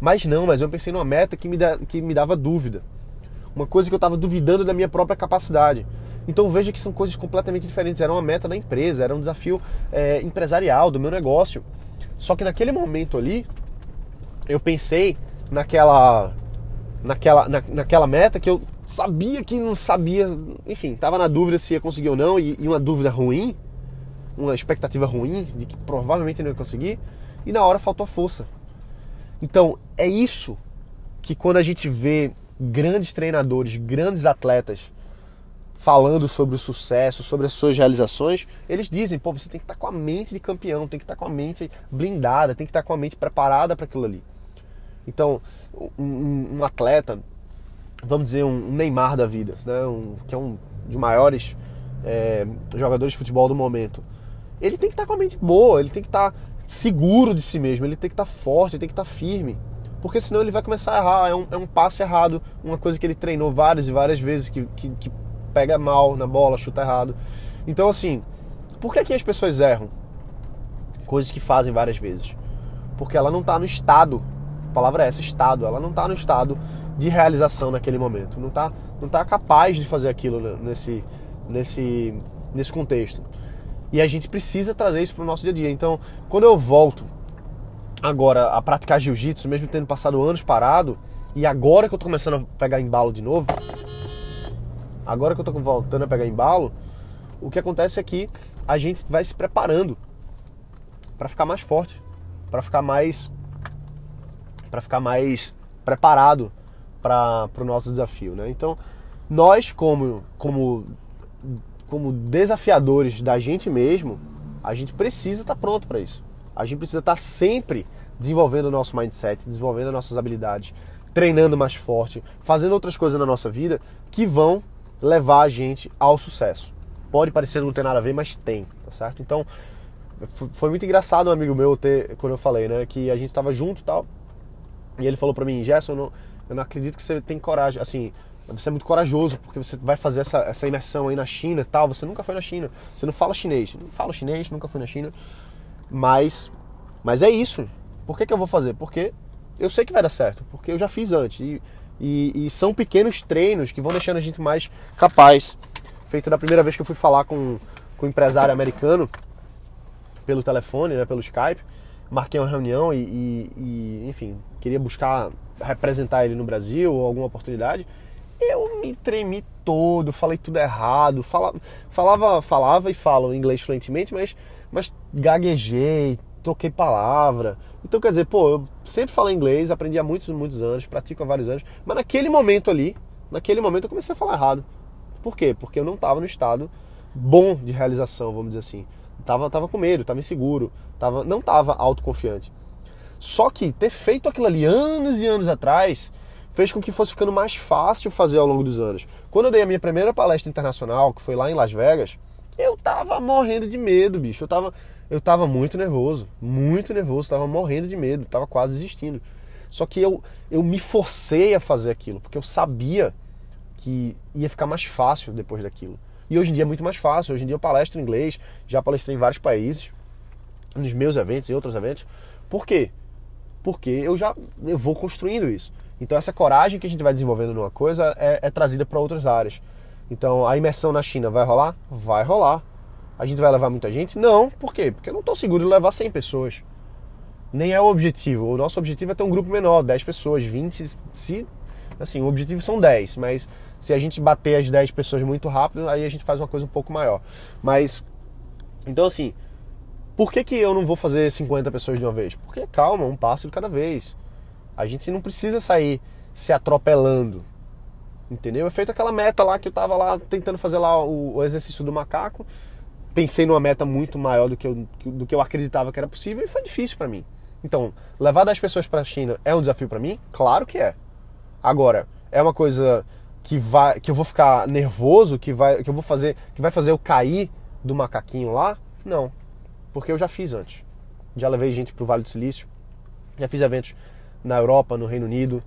Mas 0.00 0.24
não, 0.26 0.46
mas 0.46 0.60
eu 0.60 0.68
pensei 0.68 0.92
numa 0.92 1.04
meta 1.04 1.36
que 1.36 1.48
me, 1.48 1.56
da, 1.56 1.78
que 1.78 2.00
me 2.00 2.14
dava 2.14 2.36
dúvida. 2.36 2.82
Uma 3.56 3.66
coisa 3.66 3.88
que 3.88 3.94
eu 3.94 3.98
estava 3.98 4.16
duvidando 4.16 4.64
da 4.64 4.74
minha 4.74 4.88
própria 4.88 5.16
capacidade. 5.16 5.86
Então 6.28 6.46
veja 6.50 6.70
que 6.70 6.78
são 6.78 6.92
coisas 6.92 7.16
completamente 7.16 7.66
diferentes. 7.66 8.02
Era 8.02 8.12
uma 8.12 8.20
meta 8.20 8.46
da 8.46 8.54
empresa, 8.54 9.02
era 9.02 9.16
um 9.16 9.18
desafio 9.18 9.60
é, 9.90 10.20
empresarial 10.20 10.90
do 10.90 11.00
meu 11.00 11.10
negócio. 11.10 11.64
Só 12.18 12.36
que 12.36 12.44
naquele 12.44 12.70
momento 12.70 13.16
ali, 13.16 13.46
eu 14.46 14.60
pensei 14.60 15.16
naquela, 15.50 16.34
naquela, 17.02 17.48
na, 17.48 17.62
naquela 17.68 18.06
meta 18.06 18.38
que 18.38 18.50
eu 18.50 18.60
sabia 18.84 19.42
que 19.42 19.58
não 19.58 19.74
sabia, 19.74 20.28
enfim, 20.66 20.92
estava 20.92 21.16
na 21.16 21.28
dúvida 21.28 21.58
se 21.58 21.74
ia 21.74 21.80
conseguir 21.80 22.10
ou 22.10 22.16
não, 22.16 22.38
e, 22.38 22.56
e 22.58 22.68
uma 22.68 22.78
dúvida 22.78 23.08
ruim, 23.08 23.56
uma 24.36 24.54
expectativa 24.54 25.06
ruim 25.06 25.48
de 25.56 25.64
que 25.64 25.76
provavelmente 25.78 26.42
não 26.42 26.50
ia 26.50 26.54
conseguir, 26.54 26.98
e 27.46 27.52
na 27.52 27.64
hora 27.64 27.78
faltou 27.78 28.04
a 28.04 28.06
força. 28.06 28.46
Então 29.40 29.78
é 29.96 30.06
isso 30.06 30.58
que 31.22 31.34
quando 31.34 31.56
a 31.56 31.62
gente 31.62 31.88
vê 31.88 32.32
grandes 32.60 33.12
treinadores, 33.12 33.76
grandes 33.76 34.26
atletas 34.26 34.90
falando 35.78 36.26
sobre 36.26 36.56
o 36.56 36.58
sucesso, 36.58 37.22
sobre 37.22 37.46
as 37.46 37.52
suas 37.52 37.78
realizações, 37.78 38.48
eles 38.68 38.90
dizem, 38.90 39.16
pô, 39.18 39.32
você 39.32 39.48
tem 39.48 39.60
que 39.60 39.64
estar 39.64 39.76
com 39.76 39.86
a 39.86 39.92
mente 39.92 40.34
de 40.34 40.40
campeão, 40.40 40.88
tem 40.88 40.98
que 40.98 41.04
estar 41.04 41.14
com 41.14 41.24
a 41.24 41.28
mente 41.28 41.70
blindada, 41.90 42.54
tem 42.54 42.66
que 42.66 42.70
estar 42.70 42.82
com 42.82 42.92
a 42.92 42.96
mente 42.96 43.14
preparada 43.14 43.76
para 43.76 43.84
aquilo 43.84 44.04
ali. 44.04 44.22
Então, 45.06 45.40
um, 45.96 46.58
um, 46.58 46.64
atleta, 46.64 47.20
vamos 48.02 48.24
dizer, 48.24 48.44
um 48.44 48.72
Neymar 48.72 49.16
da 49.16 49.24
vida, 49.24 49.54
né? 49.64 49.86
Um, 49.86 50.16
que 50.26 50.34
é 50.34 50.38
um 50.38 50.58
dos 50.86 50.96
maiores 50.96 51.56
é, 52.04 52.44
jogadores 52.76 53.12
de 53.12 53.18
futebol 53.18 53.48
do 53.48 53.54
momento, 53.54 54.04
ele 54.60 54.76
tem 54.76 54.90
que 54.90 54.94
estar 54.94 55.06
com 55.06 55.12
a 55.12 55.16
mente 55.16 55.38
boa, 55.38 55.78
ele 55.78 55.90
tem 55.90 56.02
que 56.02 56.08
estar 56.08 56.34
seguro 56.66 57.32
de 57.32 57.40
si 57.40 57.60
mesmo, 57.60 57.86
ele 57.86 57.96
tem 57.96 58.10
que 58.10 58.14
estar 58.14 58.24
forte, 58.24 58.74
ele 58.74 58.80
tem 58.80 58.88
que 58.88 58.92
estar 58.92 59.04
firme. 59.04 59.56
Porque 60.02 60.20
senão 60.20 60.40
ele 60.40 60.50
vai 60.50 60.62
começar 60.62 60.94
a 60.94 60.98
errar, 60.98 61.28
é 61.28 61.34
um, 61.34 61.46
é 61.52 61.56
um 61.56 61.66
passo 61.66 62.02
errado, 62.02 62.42
uma 62.62 62.76
coisa 62.76 62.98
que 62.98 63.06
ele 63.06 63.14
treinou 63.14 63.50
várias 63.52 63.88
e 63.88 63.92
várias 63.92 64.20
vezes, 64.20 64.48
que, 64.48 64.66
que, 64.76 64.90
que 64.90 65.10
pega 65.58 65.76
mal 65.76 66.16
na 66.16 66.26
bola, 66.26 66.56
chuta 66.56 66.82
errado. 66.82 67.16
Então, 67.66 67.88
assim, 67.88 68.22
por 68.80 68.94
que, 68.94 69.04
que 69.04 69.12
as 69.12 69.24
pessoas 69.24 69.58
erram? 69.58 69.88
Coisas 71.04 71.32
que 71.32 71.40
fazem 71.40 71.72
várias 71.72 71.98
vezes. 71.98 72.36
porque 72.96 73.16
ela 73.16 73.30
não 73.30 73.40
está 73.40 73.58
no 73.58 73.64
estado, 73.64 74.20
a 74.70 74.74
palavra 74.74 75.04
é 75.04 75.08
essa, 75.08 75.20
estado, 75.20 75.64
ela 75.64 75.78
não 75.78 75.90
está 75.90 76.08
no 76.08 76.14
estado 76.14 76.58
de 76.96 77.08
realização 77.08 77.70
naquele 77.70 77.96
momento, 77.96 78.40
não 78.40 78.48
está 78.48 78.72
não 79.00 79.08
tá 79.08 79.24
capaz 79.24 79.76
de 79.76 79.84
fazer 79.84 80.08
aquilo 80.08 80.56
nesse, 80.58 81.04
nesse, 81.48 82.12
nesse 82.52 82.72
contexto. 82.72 83.22
E 83.92 84.00
a 84.00 84.06
gente 84.08 84.28
precisa 84.28 84.74
trazer 84.74 85.00
isso 85.00 85.14
para 85.14 85.22
o 85.22 85.26
nosso 85.26 85.44
dia 85.44 85.52
a 85.52 85.54
dia. 85.54 85.70
Então, 85.70 86.00
quando 86.28 86.42
eu 86.44 86.58
volto 86.58 87.04
agora 88.02 88.48
a 88.50 88.60
praticar 88.60 89.00
jiu-jitsu, 89.00 89.48
mesmo 89.48 89.68
tendo 89.68 89.86
passado 89.86 90.20
anos 90.20 90.42
parado, 90.42 90.98
e 91.36 91.46
agora 91.46 91.88
que 91.88 91.94
eu 91.94 91.96
estou 91.96 92.08
começando 92.08 92.34
a 92.34 92.58
pegar 92.58 92.80
embalo 92.80 93.12
de 93.12 93.22
novo, 93.22 93.46
agora 95.08 95.34
que 95.34 95.40
eu 95.40 95.42
estou 95.42 95.58
voltando 95.60 96.04
a 96.04 96.06
pegar 96.06 96.26
embalo, 96.26 96.70
o 97.40 97.50
que 97.50 97.58
acontece 97.58 97.98
é 97.98 98.02
que 98.02 98.28
a 98.66 98.76
gente 98.76 99.04
vai 99.10 99.24
se 99.24 99.34
preparando 99.34 99.96
para 101.16 101.28
ficar 101.28 101.46
mais 101.46 101.62
forte, 101.62 102.02
para 102.50 102.60
ficar 102.60 102.82
mais 102.82 103.32
para 104.70 104.82
ficar 104.82 105.00
mais 105.00 105.54
preparado 105.82 106.52
para 107.00 107.48
o 107.58 107.64
nosso 107.64 107.88
desafio, 107.88 108.34
né? 108.34 108.50
Então, 108.50 108.76
nós 109.30 109.72
como 109.72 110.22
como 110.36 110.84
como 111.88 112.12
desafiadores 112.12 113.22
da 113.22 113.38
gente 113.38 113.70
mesmo, 113.70 114.20
a 114.62 114.74
gente 114.74 114.92
precisa 114.92 115.40
estar 115.40 115.54
tá 115.54 115.60
pronto 115.60 115.88
para 115.88 116.00
isso. 116.00 116.22
A 116.54 116.66
gente 116.66 116.78
precisa 116.80 116.98
estar 116.98 117.12
tá 117.12 117.16
sempre 117.16 117.86
desenvolvendo 118.18 118.66
o 118.66 118.70
nosso 118.70 118.94
mindset, 118.94 119.46
desenvolvendo 119.46 119.86
as 119.86 119.92
nossas 119.94 120.18
habilidades, 120.18 120.74
treinando 121.14 121.56
mais 121.56 121.74
forte, 121.74 122.22
fazendo 122.40 122.72
outras 122.72 122.96
coisas 122.96 123.18
na 123.18 123.24
nossa 123.24 123.48
vida 123.48 123.80
que 124.10 124.26
vão 124.26 124.62
levar 125.00 125.42
a 125.42 125.48
gente 125.48 125.90
ao 125.98 126.18
sucesso. 126.18 126.74
Pode 127.10 127.30
parecer 127.30 127.62
não 127.62 127.72
ter 127.72 127.82
nada 127.82 127.98
a 127.98 128.02
ver, 128.02 128.12
mas 128.12 128.36
tem, 128.36 128.66
tá 128.84 128.90
certo? 128.90 129.22
Então, 129.22 129.44
foi 130.54 130.68
muito 130.68 130.84
engraçado 130.84 131.28
um 131.28 131.32
amigo 131.32 131.54
meu 131.54 131.76
ter, 131.76 132.16
quando 132.16 132.32
eu 132.32 132.38
falei, 132.38 132.68
né, 132.68 132.84
que 132.86 133.10
a 133.10 133.16
gente 133.16 133.32
tava 133.32 133.52
junto 133.52 133.80
e 133.80 133.84
tal, 133.84 134.06
e 134.98 135.06
ele 135.06 135.16
falou 135.16 135.34
para 135.34 135.44
mim, 135.44 135.62
Gerson, 135.62 135.92
eu 135.92 135.96
não, 135.96 136.12
eu 136.48 136.56
não 136.56 136.62
acredito 136.62 136.96
que 136.96 137.02
você 137.02 137.20
tem 137.20 137.38
coragem, 137.38 137.80
assim, 137.80 138.12
você 138.54 138.68
é 138.68 138.72
muito 138.72 138.84
corajoso, 138.84 139.38
porque 139.40 139.58
você 139.58 139.76
vai 139.76 139.96
fazer 139.96 140.20
essa, 140.20 140.38
essa 140.38 140.66
imersão 140.66 141.08
aí 141.08 141.16
na 141.16 141.26
China 141.26 141.60
e 141.60 141.64
tal. 141.64 141.86
Você 141.88 142.06
nunca 142.06 142.22
foi 142.22 142.34
na 142.34 142.40
China. 142.40 142.70
Você 142.96 143.04
não 143.04 143.12
fala 143.12 143.34
chinês. 143.34 143.74
Não 143.78 143.88
falo 143.88 144.12
chinês, 144.12 144.50
nunca 144.50 144.66
fui 144.66 144.80
na 144.80 144.86
China. 144.86 145.12
Mas, 145.90 146.50
mas 147.04 147.22
é 147.22 147.28
isso. 147.28 147.68
Por 148.06 148.16
que, 148.16 148.24
que 148.24 148.32
eu 148.32 148.38
vou 148.38 148.46
fazer? 148.46 148.74
Porque 148.74 149.12
eu 149.58 149.68
sei 149.68 149.84
que 149.84 149.92
vai 149.92 150.02
dar 150.02 150.08
certo. 150.08 150.44
Porque 150.50 150.72
eu 150.72 150.78
já 150.78 150.88
fiz 150.88 151.12
antes. 151.12 151.40
E, 151.40 151.60
e, 152.00 152.46
e 152.46 152.50
são 152.50 152.72
pequenos 152.72 153.22
treinos 153.22 153.72
que 153.72 153.80
vão 153.80 153.92
deixando 153.92 154.16
a 154.16 154.20
gente 154.20 154.40
mais 154.40 154.70
capaz. 154.96 155.58
Feito 156.08 156.30
da 156.30 156.38
primeira 156.38 156.62
vez 156.62 156.76
que 156.76 156.82
eu 156.82 156.86
fui 156.86 156.94
falar 156.94 157.24
com, 157.24 157.58
com 157.96 158.06
um 158.06 158.08
empresário 158.08 158.52
americano 158.52 159.08
pelo 160.24 160.42
telefone, 160.42 160.94
né, 160.94 161.04
pelo 161.04 161.20
Skype. 161.20 161.62
Marquei 162.10 162.40
uma 162.40 162.48
reunião 162.48 162.92
e, 162.92 162.96
e, 162.96 163.52
e 163.56 164.08
enfim, 164.08 164.36
queria 164.60 164.78
buscar 164.78 165.30
representar 165.60 166.24
ele 166.24 166.34
no 166.34 166.44
Brasil 166.44 166.92
ou 166.92 167.04
alguma 167.04 167.26
oportunidade. 167.26 167.86
Eu 168.40 168.80
me 168.80 168.94
tremi 168.94 169.44
todo, 169.64 170.12
falei 170.12 170.38
tudo 170.38 170.58
errado, 170.58 171.22
falava, 171.22 171.60
falava, 171.90 172.40
falava 172.40 172.90
e 172.90 172.94
falo 172.94 173.34
inglês 173.34 173.60
fluentemente, 173.60 174.14
mas, 174.14 174.36
mas 174.70 174.94
gaguejei, 175.12 176.18
troquei 176.42 176.70
palavra. 176.70 177.58
Então 177.84 178.00
quer 178.00 178.10
dizer, 178.10 178.26
pô, 178.26 178.48
eu 178.48 178.64
sempre 178.84 179.14
falei 179.14 179.34
inglês, 179.34 179.70
aprendi 179.70 179.98
há 179.98 180.02
muitos, 180.02 180.28
muitos 180.28 180.62
anos, 180.62 180.86
pratico 180.86 181.22
há 181.22 181.26
vários 181.26 181.48
anos, 181.48 181.64
mas 181.86 181.96
naquele 181.96 182.28
momento 182.28 182.70
ali, 182.70 182.96
naquele 183.30 183.60
momento 183.60 183.84
eu 183.84 183.88
comecei 183.88 184.12
a 184.12 184.16
falar 184.16 184.34
errado. 184.34 184.64
Por 185.22 185.36
quê? 185.36 185.54
Porque 185.58 185.78
eu 185.78 185.84
não 185.84 185.94
estava 185.94 186.20
no 186.20 186.26
estado 186.26 186.70
bom 187.14 187.54
de 187.54 187.72
realização, 187.72 188.32
vamos 188.32 188.48
dizer 188.48 188.60
assim. 188.60 188.86
Tava, 189.24 189.50
tava 189.50 189.68
com 189.68 189.78
medo, 189.78 190.04
tava 190.04 190.18
inseguro, 190.18 190.72
tava, 190.98 191.24
não 191.24 191.40
tava 191.40 191.74
autoconfiante. 191.74 192.52
Só 193.18 193.50
que 193.50 193.72
ter 193.72 193.90
feito 193.90 194.28
aquilo 194.28 194.46
ali 194.46 194.64
anos 194.64 195.20
e 195.20 195.26
anos 195.26 195.48
atrás 195.48 196.12
fez 196.52 196.72
com 196.72 196.80
que 196.80 196.92
fosse 196.92 197.12
ficando 197.12 197.32
mais 197.32 197.54
fácil 197.54 198.10
fazer 198.10 198.38
ao 198.38 198.46
longo 198.46 198.62
dos 198.62 198.80
anos. 198.80 199.06
Quando 199.30 199.46
eu 199.46 199.52
dei 199.52 199.62
a 199.62 199.66
minha 199.66 199.78
primeira 199.78 200.14
palestra 200.14 200.48
internacional, 200.48 201.12
que 201.12 201.22
foi 201.22 201.36
lá 201.36 201.50
em 201.50 201.54
Las 201.54 201.72
Vegas, 201.72 202.18
tava 202.88 203.20
morrendo 203.20 203.68
de 203.68 203.76
medo, 203.76 204.18
bicho. 204.18 204.44
Eu 204.44 204.48
tava, 204.48 204.72
eu 205.10 205.20
tava 205.20 205.46
muito 205.46 205.76
nervoso, 205.76 206.28
muito 206.40 206.94
nervoso, 206.94 207.28
tava 207.28 207.46
morrendo 207.46 207.86
de 207.86 207.96
medo, 207.96 208.24
tava 208.24 208.46
quase 208.46 208.74
desistindo. 208.74 209.20
Só 209.68 209.84
que 209.84 210.00
eu, 210.00 210.22
eu 210.50 210.62
me 210.62 210.78
forcei 210.78 211.54
a 211.54 211.60
fazer 211.60 211.90
aquilo, 211.90 212.20
porque 212.20 212.38
eu 212.38 212.42
sabia 212.42 213.14
que 213.76 214.16
ia 214.34 214.48
ficar 214.48 214.66
mais 214.66 214.84
fácil 214.84 215.32
depois 215.32 215.62
daquilo. 215.62 215.98
E 216.30 216.38
hoje 216.38 216.50
em 216.50 216.54
dia 216.54 216.62
é 216.62 216.66
muito 216.66 216.82
mais 216.82 216.96
fácil. 216.96 217.34
Hoje 217.34 217.44
em 217.44 217.46
dia 217.46 217.54
eu 217.54 217.58
palestro 217.58 217.98
em 217.98 218.02
inglês, 218.02 218.40
já 218.66 218.82
palestrei 218.82 219.14
em 219.14 219.18
vários 219.18 219.38
países, 219.38 219.90
nos 220.74 220.92
meus 220.92 221.16
eventos 221.16 221.48
e 221.48 221.54
outros 221.54 221.74
eventos. 221.74 222.06
Por 222.48 222.66
quê? 222.66 222.90
Porque 223.62 223.90
eu 223.90 224.16
já 224.16 224.34
eu 224.64 224.78
vou 224.78 224.94
construindo 224.94 225.48
isso. 225.48 225.72
Então 226.00 226.16
essa 226.16 226.32
coragem 226.32 226.78
que 226.78 226.86
a 226.86 226.90
gente 226.90 227.02
vai 227.02 227.12
desenvolvendo 227.12 227.52
numa 227.52 227.70
coisa 227.70 228.14
é, 228.18 228.38
é 228.42 228.50
trazida 228.50 228.86
para 228.86 228.98
outras 228.98 229.26
áreas. 229.26 229.60
Então 230.10 230.46
a 230.46 230.56
imersão 230.56 230.92
na 230.92 231.02
China 231.02 231.28
vai 231.28 231.44
rolar? 231.44 231.76
Vai 231.90 232.24
rolar. 232.24 232.62
A 233.18 233.26
gente 233.26 233.40
vai 233.40 233.50
levar 233.50 233.68
muita 233.68 233.90
gente? 233.90 234.18
Não. 234.18 234.48
Por 234.48 234.72
quê? 234.72 234.92
Porque 234.92 235.10
eu 235.10 235.12
não 235.12 235.20
estou 235.20 235.34
seguro 235.34 235.64
de 235.64 235.70
levar 235.70 235.90
100 235.90 236.10
pessoas. 236.10 236.62
Nem 237.52 237.72
é 237.72 237.80
o 237.80 237.86
objetivo. 237.86 238.46
O 238.46 238.56
nosso 238.56 238.78
objetivo 238.78 239.12
é 239.12 239.14
ter 239.14 239.24
um 239.24 239.30
grupo 239.30 239.50
menor, 239.50 239.82
10 239.82 240.04
pessoas, 240.04 240.44
20. 240.44 240.84
Se, 241.12 241.46
assim, 241.98 242.20
o 242.20 242.26
objetivo 242.26 242.60
são 242.60 242.78
10, 242.78 243.16
mas 243.16 243.48
se 243.80 243.92
a 243.92 243.98
gente 243.98 244.20
bater 244.20 244.56
as 244.56 244.70
10 244.70 244.90
pessoas 244.92 245.22
muito 245.22 245.48
rápido, 245.48 245.88
aí 245.88 246.04
a 246.04 246.08
gente 246.08 246.24
faz 246.24 246.40
uma 246.40 246.48
coisa 246.48 246.66
um 246.66 246.68
pouco 246.68 246.92
maior. 246.92 247.20
Mas, 247.62 248.04
então 248.86 249.04
assim, 249.04 249.32
por 250.16 250.32
que, 250.32 250.44
que 250.44 250.56
eu 250.56 250.74
não 250.74 250.84
vou 250.84 250.96
fazer 250.96 251.30
50 251.30 251.70
pessoas 251.70 251.98
de 251.98 252.04
uma 252.04 252.12
vez? 252.12 252.34
Porque 252.34 252.66
calma, 252.66 253.04
um 253.04 253.16
passo 253.16 253.46
de 253.46 253.52
cada 253.52 253.68
vez. 253.68 254.16
A 254.76 254.86
gente 254.86 255.10
não 255.10 255.20
precisa 255.20 255.60
sair 255.60 256.00
se 256.34 256.52
atropelando. 256.52 257.44
Entendeu? 258.30 258.66
É 258.66 258.70
feito 258.70 258.90
aquela 258.90 259.10
meta 259.10 259.42
lá 259.42 259.58
que 259.58 259.68
eu 259.68 259.72
tava 259.72 259.96
lá 259.96 260.18
tentando 260.18 260.58
fazer 260.58 260.78
lá 260.78 261.02
o, 261.02 261.36
o 261.36 261.44
exercício 261.44 261.84
do 261.84 261.92
macaco. 261.92 262.46
Pensei 263.18 263.44
numa 263.44 263.58
meta 263.58 263.84
muito 263.84 264.16
maior 264.16 264.48
do 264.48 264.56
que, 264.56 264.64
eu, 264.64 264.86
do 265.04 265.26
que 265.26 265.34
eu 265.34 265.40
acreditava 265.40 265.90
que 265.90 265.98
era 265.98 266.06
possível 266.06 266.44
e 266.44 266.46
foi 266.46 266.62
difícil 266.62 266.96
para 266.96 267.08
mim. 267.08 267.24
Então, 267.64 267.92
levar 268.16 268.44
10 268.44 268.60
pessoas 268.60 268.86
para 268.86 269.00
a 269.00 269.04
China 269.04 269.40
é 269.44 269.52
um 269.56 269.60
desafio 269.60 269.88
para 269.88 269.98
mim? 269.98 270.20
Claro 270.30 270.64
que 270.64 270.78
é. 270.78 270.94
Agora, 271.60 272.06
é 272.30 272.40
uma 272.40 272.54
coisa 272.54 273.04
que 273.42 273.58
vai 273.58 273.98
que 273.98 274.08
eu 274.08 274.14
vou 274.14 274.24
ficar 274.24 274.68
nervoso, 274.68 275.36
que 275.36 275.52
vai 275.52 275.82
que 275.82 275.90
eu 275.90 275.94
vou 275.94 276.00
fazer, 276.00 276.36
que 276.54 276.62
vai 276.62 276.70
fazer 276.70 276.92
eu 276.92 276.98
cair 276.98 277.50
do 277.82 277.92
macaquinho 277.92 278.52
lá? 278.52 278.78
Não. 279.04 279.32
Porque 279.92 280.12
eu 280.12 280.16
já 280.16 280.28
fiz 280.28 280.54
antes. 280.54 280.84
Já 281.36 281.48
levei 281.48 281.72
gente 281.72 281.92
pro 281.92 282.06
Vale 282.06 282.22
do 282.22 282.28
Silício. 282.28 282.68
Já 283.36 283.48
fiz 283.48 283.60
eventos 283.60 283.96
na 284.44 284.58
Europa, 284.58 284.96
no 284.96 285.06
Reino 285.06 285.26
Unido, 285.26 285.60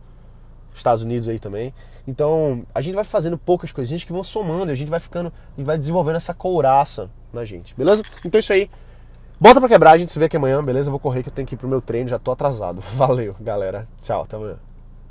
Estados 0.73 1.03
Unidos 1.03 1.27
aí 1.27 1.37
também. 1.37 1.73
Então, 2.07 2.63
a 2.73 2.81
gente 2.81 2.95
vai 2.95 3.03
fazendo 3.03 3.37
poucas 3.37 3.71
coisinhas 3.71 4.03
que 4.03 4.11
vão 4.11 4.23
somando, 4.23 4.71
a 4.71 4.75
gente 4.75 4.89
vai 4.89 4.99
ficando 4.99 5.31
e 5.57 5.63
vai 5.63 5.77
desenvolvendo 5.77 6.15
essa 6.15 6.33
couraça 6.33 7.09
na 7.31 7.45
gente, 7.45 7.75
beleza? 7.75 8.03
Então 8.25 8.37
é 8.37 8.39
isso 8.39 8.53
aí. 8.53 8.69
Bota 9.39 9.59
pra 9.59 9.69
quebrar, 9.69 9.91
a 9.91 9.97
gente 9.97 10.11
se 10.11 10.19
vê 10.19 10.25
aqui 10.25 10.37
amanhã, 10.37 10.63
beleza? 10.63 10.89
Eu 10.89 10.91
vou 10.91 10.99
correr 10.99 11.23
que 11.23 11.29
eu 11.29 11.33
tenho 11.33 11.47
que 11.47 11.55
ir 11.55 11.57
pro 11.57 11.67
meu 11.67 11.81
treino, 11.81 12.07
já 12.09 12.19
tô 12.19 12.31
atrasado. 12.31 12.81
Valeu, 12.93 13.35
galera. 13.39 13.87
Tchau, 14.01 14.21
até 14.21 14.35
amanhã. 14.35 14.70